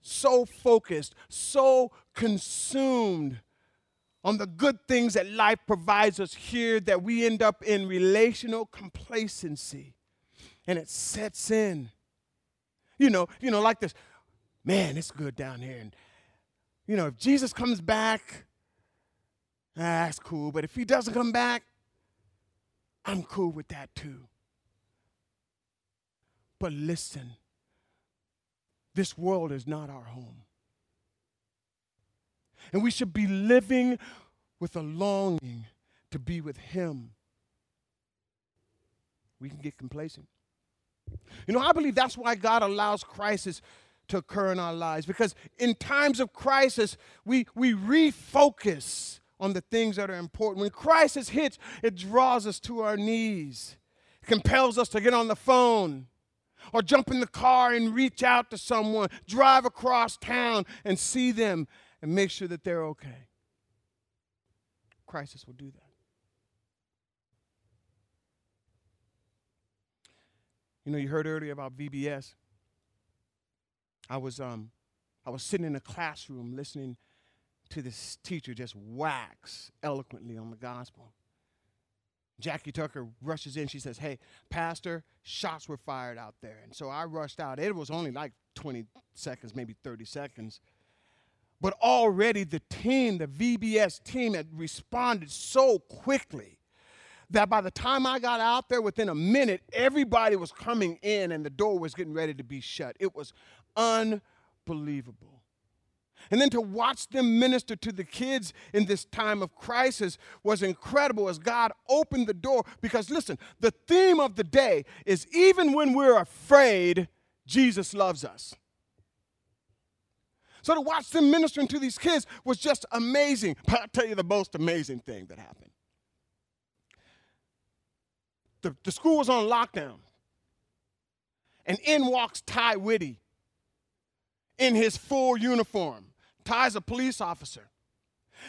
so 0.00 0.44
focused, 0.44 1.14
so 1.28 1.92
consumed 2.14 3.40
on 4.24 4.38
the 4.38 4.46
good 4.46 4.78
things 4.86 5.14
that 5.14 5.30
life 5.30 5.58
provides 5.66 6.20
us 6.20 6.34
here 6.34 6.78
that 6.80 7.02
we 7.02 7.26
end 7.26 7.42
up 7.42 7.62
in 7.62 7.88
relational 7.88 8.66
complacency 8.66 9.94
and 10.66 10.78
it 10.78 10.88
sets 10.88 11.50
in. 11.50 11.90
You 12.98 13.10
know, 13.10 13.28
you 13.40 13.50
know, 13.50 13.60
like 13.60 13.80
this, 13.80 13.94
man, 14.64 14.96
it's 14.96 15.10
good 15.10 15.34
down 15.34 15.60
here. 15.60 15.78
And, 15.80 15.96
you 16.86 16.96
know, 16.96 17.06
if 17.06 17.16
Jesus 17.16 17.52
comes 17.52 17.80
back, 17.80 18.46
ah, 19.76 20.06
that's 20.06 20.20
cool. 20.20 20.52
But 20.52 20.64
if 20.64 20.74
he 20.74 20.84
doesn't 20.84 21.14
come 21.14 21.32
back, 21.32 21.64
I'm 23.04 23.24
cool 23.24 23.50
with 23.50 23.68
that 23.68 23.92
too. 23.96 24.28
But 26.60 26.72
listen, 26.72 27.32
this 28.94 29.18
world 29.18 29.50
is 29.50 29.66
not 29.66 29.90
our 29.90 30.04
home. 30.04 30.42
And 32.72 32.82
we 32.82 32.90
should 32.90 33.12
be 33.12 33.26
living 33.26 33.98
with 34.60 34.76
a 34.76 34.82
longing 34.82 35.66
to 36.10 36.18
be 36.18 36.40
with 36.40 36.56
Him. 36.56 37.10
We 39.40 39.48
can 39.48 39.58
get 39.58 39.76
complacent. 39.76 40.26
You 41.46 41.54
know, 41.54 41.60
I 41.60 41.72
believe 41.72 41.94
that's 41.94 42.16
why 42.16 42.34
God 42.34 42.62
allows 42.62 43.02
crisis 43.02 43.60
to 44.08 44.18
occur 44.18 44.52
in 44.52 44.58
our 44.58 44.74
lives 44.74 45.06
because 45.06 45.34
in 45.58 45.74
times 45.74 46.20
of 46.20 46.32
crisis, 46.32 46.96
we, 47.24 47.46
we 47.54 47.72
refocus 47.72 49.20
on 49.40 49.52
the 49.52 49.60
things 49.60 49.96
that 49.96 50.10
are 50.10 50.16
important. 50.16 50.60
When 50.60 50.70
crisis 50.70 51.30
hits, 51.30 51.58
it 51.82 51.96
draws 51.96 52.46
us 52.46 52.60
to 52.60 52.80
our 52.80 52.96
knees, 52.96 53.76
it 54.22 54.26
compels 54.26 54.78
us 54.78 54.88
to 54.90 55.00
get 55.00 55.14
on 55.14 55.28
the 55.28 55.36
phone 55.36 56.06
or 56.72 56.82
jump 56.82 57.10
in 57.10 57.20
the 57.20 57.26
car 57.26 57.72
and 57.72 57.94
reach 57.94 58.22
out 58.22 58.50
to 58.50 58.58
someone, 58.58 59.08
drive 59.26 59.64
across 59.64 60.16
town 60.16 60.64
and 60.84 60.98
see 60.98 61.32
them 61.32 61.66
and 62.02 62.14
make 62.14 62.30
sure 62.30 62.48
that 62.48 62.64
they're 62.64 62.84
okay. 62.84 63.28
Crisis 65.06 65.46
will 65.46 65.54
do 65.54 65.70
that. 65.70 65.92
You 70.84 70.92
know, 70.92 70.98
you 70.98 71.08
heard 71.08 71.26
earlier 71.26 71.52
about 71.52 71.76
VBS. 71.76 72.34
I 74.10 74.16
was 74.16 74.40
um 74.40 74.70
I 75.24 75.30
was 75.30 75.42
sitting 75.42 75.66
in 75.66 75.76
a 75.76 75.80
classroom 75.80 76.56
listening 76.56 76.96
to 77.70 77.80
this 77.80 78.18
teacher 78.24 78.52
just 78.52 78.74
wax 78.76 79.70
eloquently 79.82 80.36
on 80.36 80.50
the 80.50 80.56
gospel. 80.56 81.12
Jackie 82.40 82.72
Tucker 82.72 83.06
rushes 83.22 83.56
in. 83.56 83.68
She 83.68 83.78
says, 83.78 83.98
Hey, 83.98 84.18
Pastor, 84.50 85.04
shots 85.22 85.68
were 85.68 85.76
fired 85.76 86.18
out 86.18 86.34
there. 86.42 86.58
And 86.64 86.74
so 86.74 86.88
I 86.88 87.04
rushed 87.04 87.38
out. 87.38 87.60
It 87.60 87.74
was 87.74 87.88
only 87.88 88.10
like 88.10 88.32
20 88.56 88.84
seconds, 89.14 89.54
maybe 89.54 89.76
30 89.84 90.04
seconds. 90.04 90.60
But 91.62 91.74
already 91.80 92.42
the 92.42 92.60
team, 92.68 93.18
the 93.18 93.28
VBS 93.28 94.02
team, 94.02 94.34
had 94.34 94.48
responded 94.52 95.30
so 95.30 95.78
quickly 95.78 96.58
that 97.30 97.48
by 97.48 97.60
the 97.60 97.70
time 97.70 98.04
I 98.04 98.18
got 98.18 98.40
out 98.40 98.68
there, 98.68 98.82
within 98.82 99.08
a 99.08 99.14
minute, 99.14 99.62
everybody 99.72 100.34
was 100.34 100.50
coming 100.50 100.98
in 101.02 101.30
and 101.30 101.46
the 101.46 101.50
door 101.50 101.78
was 101.78 101.94
getting 101.94 102.12
ready 102.12 102.34
to 102.34 102.42
be 102.42 102.60
shut. 102.60 102.96
It 102.98 103.14
was 103.14 103.32
unbelievable. 103.76 105.40
And 106.32 106.40
then 106.40 106.50
to 106.50 106.60
watch 106.60 107.08
them 107.08 107.38
minister 107.38 107.76
to 107.76 107.92
the 107.92 108.04
kids 108.04 108.52
in 108.72 108.86
this 108.86 109.04
time 109.04 109.40
of 109.40 109.54
crisis 109.54 110.18
was 110.42 110.64
incredible 110.64 111.28
as 111.28 111.38
God 111.38 111.70
opened 111.88 112.26
the 112.26 112.34
door. 112.34 112.64
Because 112.80 113.08
listen, 113.08 113.38
the 113.60 113.70
theme 113.70 114.18
of 114.18 114.34
the 114.34 114.44
day 114.44 114.84
is 115.06 115.28
even 115.32 115.72
when 115.72 115.94
we're 115.94 116.18
afraid, 116.18 117.08
Jesus 117.46 117.94
loves 117.94 118.24
us. 118.24 118.54
So 120.62 120.74
to 120.74 120.80
watch 120.80 121.10
them 121.10 121.30
ministering 121.30 121.68
to 121.68 121.78
these 121.78 121.98
kids 121.98 122.26
was 122.44 122.58
just 122.58 122.86
amazing. 122.92 123.56
But 123.66 123.80
I'll 123.80 123.88
tell 123.88 124.06
you 124.06 124.14
the 124.14 124.24
most 124.24 124.54
amazing 124.54 125.00
thing 125.00 125.26
that 125.26 125.38
happened. 125.38 125.70
The, 128.62 128.76
the 128.84 128.92
school 128.92 129.18
was 129.18 129.28
on 129.28 129.46
lockdown. 129.46 129.96
And 131.66 131.78
in 131.84 132.06
walks 132.06 132.40
Ty 132.40 132.76
Whitty 132.76 133.18
in 134.58 134.74
his 134.74 134.96
full 134.96 135.36
uniform. 135.36 136.06
Ty's 136.44 136.76
a 136.76 136.80
police 136.80 137.20
officer. 137.20 137.68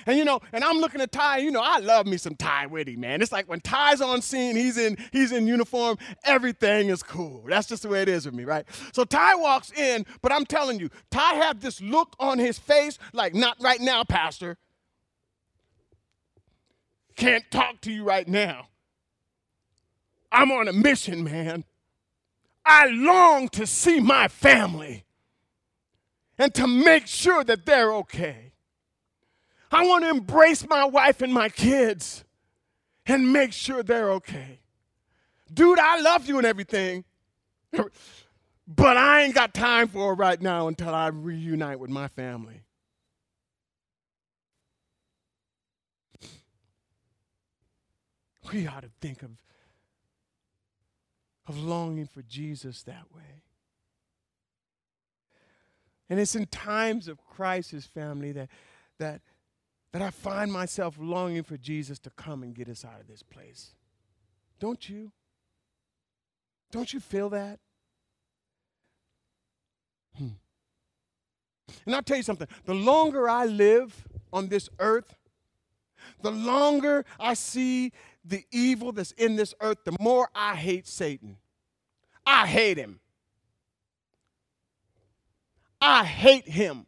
And 0.06 0.18
you 0.18 0.26
know, 0.26 0.42
and 0.52 0.64
I'm 0.64 0.78
looking 0.78 1.02
at 1.02 1.12
Ty, 1.12 1.40
you 1.40 1.52
know, 1.52 1.62
I 1.64 1.80
love 1.80 2.08
me 2.08 2.18
some 2.18 2.36
Ty 2.36 2.68
Whitty, 2.68 2.96
man. 2.96 3.22
It's 3.22 3.32
like 3.32 3.48
when 3.48 3.60
Ty's 3.62 4.02
on 4.02 4.22
scene, 4.22 4.56
he's 4.56 4.78
in, 4.78 4.98
he's 5.12 5.32
in 5.32 5.48
uniform, 5.48 5.98
everything 6.24 6.90
is 6.90 7.04
cool. 7.04 7.44
That's 7.48 7.68
just 7.68 7.84
the 7.84 7.90
way 7.90 8.02
it 8.02 8.10
is 8.10 8.26
with 8.26 8.36
me, 8.36 8.44
right? 8.44 8.66
So 8.94 9.04
Ty 9.04 9.36
walks 9.36 9.72
in, 9.72 10.06
but 10.22 10.32
I'm 10.32 10.46
telling 10.46 10.80
you, 10.80 10.90
Ty 11.12 11.36
had 11.36 11.62
this 11.62 11.82
look 11.82 12.16
on 12.20 12.40
his 12.40 12.60
face, 12.60 12.98
like, 13.14 13.34
not 13.34 13.58
right 13.62 13.80
now, 13.80 14.04
Pastor. 14.04 14.58
Can't 17.16 17.44
talk 17.52 17.82
to 17.82 17.92
you 17.92 18.04
right 18.04 18.28
now. 18.28 18.68
I'm 20.32 20.52
on 20.52 20.68
a 20.68 20.74
mission, 20.74 21.24
man. 21.24 21.64
I 22.66 22.88
long 22.88 23.50
to 23.50 23.68
see 23.68 24.00
my 24.00 24.28
family 24.28 25.06
and 26.38 26.54
to 26.56 26.66
make 26.66 27.08
sure 27.08 27.44
that 27.44 27.66
they're 27.66 27.94
okay. 27.94 28.52
I 29.74 29.86
want 29.88 30.03
to 30.03 30.12
embrace 30.12 30.68
my 30.68 30.86
wife 30.86 31.22
and 31.22 31.34
my 31.34 31.50
kids 31.50 32.24
and 33.06 33.34
make 33.34 33.53
sure 33.53 33.82
they're 33.82 34.12
okay. 34.13 34.60
Dude, 35.51 35.80
I 35.80 36.00
love 36.00 36.27
you 36.27 36.38
and 36.38 36.46
everything, 36.46 37.03
but 37.72 38.98
I 38.98 39.24
ain't 39.24 39.36
got 39.36 39.53
time 39.53 39.88
for 39.88 40.13
it 40.13 40.15
right 40.15 40.39
now 40.39 40.68
until 40.68 40.94
I 40.94 41.08
reunite 41.08 41.80
with 41.80 41.89
my 41.89 42.08
family. 42.08 42.62
We 48.51 48.68
ought 48.68 48.84
to 48.84 48.92
think 49.01 49.24
of, 49.24 49.32
of 51.48 51.58
longing 51.58 52.06
for 52.06 52.22
Jesus 52.22 52.84
that 52.84 53.06
way. 53.15 53.42
And 56.10 56.20
it's 56.20 56.36
in 56.36 56.46
times 56.46 57.08
of 57.08 57.25
crisis, 57.25 57.86
family, 57.86 58.34
that, 58.34 58.50
that, 59.00 59.22
that 59.94 60.02
I 60.02 60.10
find 60.10 60.52
myself 60.52 60.98
longing 61.00 61.44
for 61.44 61.56
Jesus 61.56 62.00
to 62.00 62.10
come 62.10 62.44
and 62.44 62.54
get 62.54 62.68
us 62.68 62.84
out 62.84 63.00
of 63.00 63.08
this 63.08 63.24
place. 63.24 63.76
Don't 64.60 64.90
you? 64.90 65.12
Don't 66.72 66.92
you 66.92 67.00
feel 67.00 67.30
that? 67.30 67.60
Hmm. 70.18 70.30
And 71.86 71.96
I'll 71.96 72.02
tell 72.02 72.18
you 72.18 72.24
something 72.24 72.48
the 72.66 72.74
longer 72.74 73.30
I 73.30 73.46
live 73.46 74.08
on 74.32 74.48
this 74.48 74.68
earth, 74.80 75.16
the 76.22 76.32
longer 76.32 77.06
I 77.20 77.36
see 77.36 77.92
the 78.26 78.44
evil 78.52 78.92
that's 78.92 79.12
in 79.12 79.36
this 79.36 79.54
earth, 79.62 79.78
the 79.86 79.96
more 80.00 80.30
I 80.34 80.56
hate 80.56 80.88
Satan. 80.88 81.38
I 82.26 82.48
hate 82.48 82.78
him. 82.78 83.00
I 85.80 86.04
hate 86.04 86.48
him. 86.48 86.88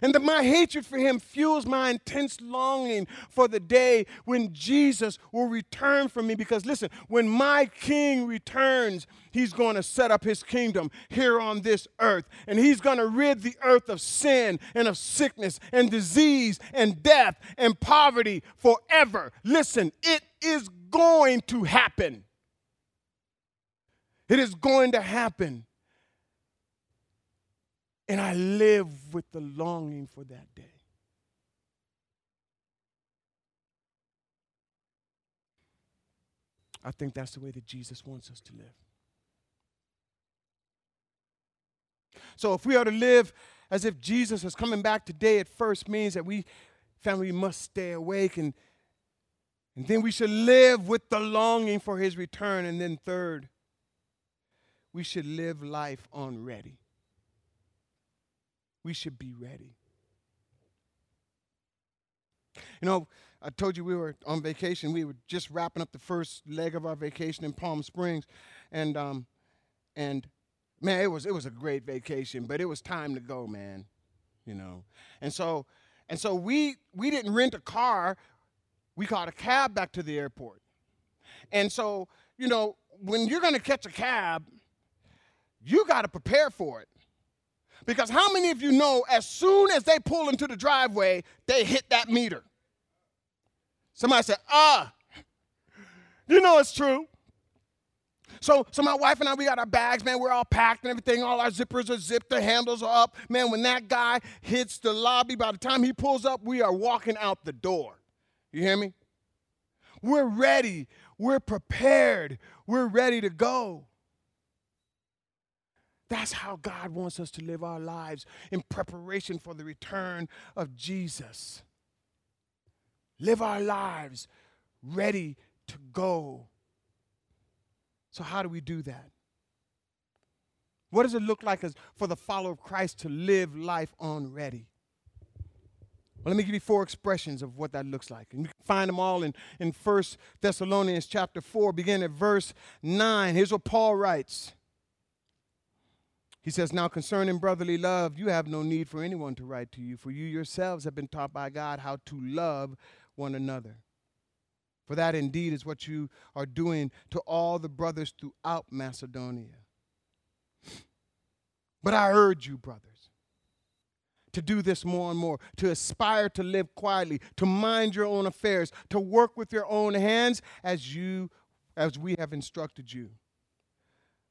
And 0.00 0.14
that 0.14 0.22
my 0.22 0.42
hatred 0.42 0.86
for 0.86 0.98
him 0.98 1.18
fuels 1.18 1.66
my 1.66 1.90
intense 1.90 2.40
longing 2.40 3.06
for 3.28 3.48
the 3.48 3.60
day 3.60 4.06
when 4.24 4.52
Jesus 4.52 5.18
will 5.32 5.48
return 5.48 6.08
for 6.08 6.22
me. 6.22 6.34
Because 6.34 6.64
listen, 6.64 6.90
when 7.08 7.28
my 7.28 7.66
king 7.66 8.26
returns, 8.26 9.06
he's 9.30 9.52
going 9.52 9.76
to 9.76 9.82
set 9.82 10.10
up 10.10 10.24
his 10.24 10.42
kingdom 10.42 10.90
here 11.08 11.40
on 11.40 11.60
this 11.60 11.86
earth. 12.00 12.24
And 12.46 12.58
he's 12.58 12.80
going 12.80 12.98
to 12.98 13.06
rid 13.06 13.42
the 13.42 13.56
earth 13.62 13.88
of 13.88 14.00
sin 14.00 14.58
and 14.74 14.88
of 14.88 14.96
sickness 14.96 15.60
and 15.72 15.90
disease 15.90 16.58
and 16.72 17.02
death 17.02 17.36
and 17.58 17.78
poverty 17.78 18.42
forever. 18.56 19.32
Listen, 19.44 19.92
it 20.02 20.22
is 20.40 20.68
going 20.90 21.40
to 21.42 21.64
happen. 21.64 22.24
It 24.28 24.38
is 24.38 24.54
going 24.54 24.92
to 24.92 25.00
happen. 25.00 25.64
And 28.12 28.20
I 28.20 28.34
live 28.34 29.14
with 29.14 29.24
the 29.32 29.40
longing 29.40 30.06
for 30.06 30.22
that 30.24 30.54
day. 30.54 30.74
I 36.84 36.90
think 36.90 37.14
that's 37.14 37.32
the 37.32 37.40
way 37.40 37.52
that 37.52 37.64
Jesus 37.64 38.04
wants 38.04 38.30
us 38.30 38.42
to 38.42 38.52
live. 38.52 38.74
So 42.36 42.52
if 42.52 42.66
we 42.66 42.76
are 42.76 42.84
to 42.84 42.90
live 42.90 43.32
as 43.70 43.86
if 43.86 43.98
Jesus 43.98 44.44
is 44.44 44.54
coming 44.54 44.82
back 44.82 45.06
today, 45.06 45.38
it 45.38 45.48
first 45.48 45.88
means 45.88 46.12
that 46.12 46.26
we, 46.26 46.44
family, 47.00 47.32
must 47.32 47.62
stay 47.62 47.92
awake 47.92 48.36
and, 48.36 48.52
and 49.74 49.86
then 49.86 50.02
we 50.02 50.10
should 50.10 50.28
live 50.28 50.86
with 50.86 51.08
the 51.08 51.18
longing 51.18 51.80
for 51.80 51.96
his 51.96 52.18
return. 52.18 52.66
And 52.66 52.78
then 52.78 52.98
third, 53.06 53.48
we 54.92 55.02
should 55.02 55.24
live 55.24 55.62
life 55.62 56.06
on 56.12 56.44
ready 56.44 56.81
we 58.84 58.92
should 58.92 59.18
be 59.18 59.32
ready. 59.38 59.76
You 62.80 62.86
know, 62.86 63.08
I 63.40 63.50
told 63.50 63.76
you 63.76 63.84
we 63.84 63.96
were 63.96 64.14
on 64.26 64.42
vacation. 64.42 64.92
We 64.92 65.04
were 65.04 65.16
just 65.26 65.50
wrapping 65.50 65.82
up 65.82 65.92
the 65.92 65.98
first 65.98 66.42
leg 66.48 66.74
of 66.74 66.86
our 66.86 66.96
vacation 66.96 67.44
in 67.44 67.52
Palm 67.52 67.82
Springs, 67.82 68.24
and 68.70 68.96
um, 68.96 69.26
and 69.96 70.26
man, 70.80 71.00
it 71.00 71.06
was 71.06 71.26
it 71.26 71.34
was 71.34 71.46
a 71.46 71.50
great 71.50 71.84
vacation, 71.84 72.44
but 72.44 72.60
it 72.60 72.66
was 72.66 72.80
time 72.80 73.14
to 73.14 73.20
go, 73.20 73.46
man. 73.46 73.86
You 74.44 74.54
know, 74.54 74.84
and 75.20 75.32
so 75.32 75.66
and 76.08 76.18
so 76.18 76.34
we 76.34 76.76
we 76.94 77.10
didn't 77.10 77.32
rent 77.32 77.54
a 77.54 77.60
car. 77.60 78.16
We 78.96 79.06
caught 79.06 79.28
a 79.28 79.32
cab 79.32 79.74
back 79.74 79.92
to 79.92 80.02
the 80.02 80.18
airport, 80.18 80.60
and 81.50 81.72
so 81.72 82.08
you 82.36 82.48
know 82.48 82.76
when 83.00 83.26
you're 83.26 83.40
going 83.40 83.54
to 83.54 83.60
catch 83.60 83.86
a 83.86 83.90
cab, 83.90 84.46
you 85.64 85.84
got 85.86 86.02
to 86.02 86.08
prepare 86.08 86.50
for 86.50 86.80
it. 86.80 86.88
Because 87.84 88.10
how 88.10 88.32
many 88.32 88.50
of 88.50 88.62
you 88.62 88.72
know 88.72 89.04
as 89.10 89.26
soon 89.26 89.70
as 89.70 89.84
they 89.84 89.98
pull 89.98 90.28
into 90.28 90.46
the 90.46 90.56
driveway, 90.56 91.24
they 91.46 91.64
hit 91.64 91.88
that 91.90 92.08
meter? 92.08 92.42
Somebody 93.94 94.22
said, 94.22 94.38
ah. 94.50 94.92
You 96.28 96.40
know 96.40 96.58
it's 96.58 96.72
true. 96.72 97.06
So, 98.40 98.66
so 98.72 98.82
my 98.82 98.94
wife 98.94 99.20
and 99.20 99.28
I, 99.28 99.34
we 99.34 99.44
got 99.44 99.58
our 99.58 99.66
bags, 99.66 100.04
man. 100.04 100.18
We're 100.18 100.32
all 100.32 100.44
packed 100.44 100.84
and 100.84 100.90
everything. 100.90 101.22
All 101.22 101.40
our 101.40 101.50
zippers 101.50 101.90
are 101.90 101.98
zipped, 101.98 102.28
the 102.28 102.40
handles 102.40 102.82
are 102.82 103.04
up. 103.04 103.16
Man, 103.28 103.50
when 103.50 103.62
that 103.62 103.88
guy 103.88 104.20
hits 104.40 104.78
the 104.78 104.92
lobby, 104.92 105.36
by 105.36 105.52
the 105.52 105.58
time 105.58 105.82
he 105.82 105.92
pulls 105.92 106.24
up, 106.24 106.42
we 106.42 106.60
are 106.60 106.72
walking 106.72 107.16
out 107.18 107.44
the 107.44 107.52
door. 107.52 108.00
You 108.52 108.62
hear 108.62 108.76
me? 108.76 108.94
We're 110.02 110.24
ready. 110.24 110.88
We're 111.18 111.38
prepared. 111.38 112.38
We're 112.66 112.86
ready 112.86 113.20
to 113.20 113.30
go. 113.30 113.86
That's 116.12 116.32
how 116.32 116.56
God 116.60 116.90
wants 116.90 117.18
us 117.18 117.30
to 117.30 117.42
live 117.42 117.64
our 117.64 117.80
lives 117.80 118.26
in 118.50 118.62
preparation 118.68 119.38
for 119.38 119.54
the 119.54 119.64
return 119.64 120.28
of 120.54 120.76
Jesus. 120.76 121.62
Live 123.18 123.40
our 123.40 123.62
lives 123.62 124.28
ready 124.82 125.38
to 125.68 125.78
go. 125.94 126.48
So, 128.10 128.24
how 128.24 128.42
do 128.42 128.50
we 128.50 128.60
do 128.60 128.82
that? 128.82 129.08
What 130.90 131.04
does 131.04 131.14
it 131.14 131.22
look 131.22 131.42
like 131.42 131.64
as 131.64 131.74
for 131.96 132.06
the 132.06 132.16
follower 132.16 132.52
of 132.52 132.60
Christ 132.60 132.98
to 133.00 133.08
live 133.08 133.56
life 133.56 133.94
on 133.98 134.34
ready? 134.34 134.66
Well, 136.22 136.34
let 136.34 136.36
me 136.36 136.42
give 136.42 136.52
you 136.52 136.60
four 136.60 136.82
expressions 136.82 137.40
of 137.40 137.56
what 137.56 137.72
that 137.72 137.86
looks 137.86 138.10
like. 138.10 138.26
And 138.34 138.42
you 138.42 138.48
can 138.48 138.66
find 138.66 138.90
them 138.90 139.00
all 139.00 139.22
in, 139.22 139.34
in 139.58 139.72
1 139.82 140.02
Thessalonians 140.42 141.06
chapter 141.06 141.40
4, 141.40 141.72
beginning 141.72 142.04
at 142.04 142.10
verse 142.10 142.52
9. 142.82 143.34
Here's 143.34 143.50
what 143.50 143.64
Paul 143.64 143.96
writes. 143.96 144.52
He 146.42 146.50
says, 146.50 146.72
Now 146.72 146.88
concerning 146.88 147.38
brotherly 147.38 147.78
love, 147.78 148.18
you 148.18 148.28
have 148.28 148.46
no 148.46 148.62
need 148.62 148.88
for 148.88 149.02
anyone 149.02 149.34
to 149.36 149.44
write 149.44 149.70
to 149.72 149.80
you, 149.80 149.96
for 149.96 150.10
you 150.10 150.24
yourselves 150.24 150.84
have 150.84 150.94
been 150.94 151.08
taught 151.08 151.32
by 151.32 151.50
God 151.50 151.78
how 151.78 151.98
to 152.06 152.20
love 152.20 152.76
one 153.14 153.34
another. 153.34 153.76
For 154.86 154.96
that 154.96 155.14
indeed 155.14 155.52
is 155.52 155.64
what 155.64 155.86
you 155.86 156.10
are 156.34 156.46
doing 156.46 156.90
to 157.10 157.20
all 157.20 157.58
the 157.58 157.68
brothers 157.68 158.12
throughout 158.18 158.66
Macedonia. 158.70 159.56
But 161.82 161.94
I 161.94 162.10
urge 162.10 162.46
you, 162.46 162.58
brothers, 162.58 163.10
to 164.32 164.42
do 164.42 164.62
this 164.62 164.84
more 164.84 165.10
and 165.10 165.18
more, 165.18 165.38
to 165.56 165.70
aspire 165.70 166.28
to 166.30 166.42
live 166.42 166.74
quietly, 166.74 167.20
to 167.36 167.46
mind 167.46 167.94
your 167.94 168.06
own 168.06 168.26
affairs, 168.26 168.72
to 168.90 168.98
work 168.98 169.36
with 169.36 169.52
your 169.52 169.70
own 169.70 169.94
hands 169.94 170.42
as 170.64 170.94
you 170.94 171.30
as 171.76 171.98
we 171.98 172.16
have 172.18 172.32
instructed 172.32 172.92
you. 172.92 173.10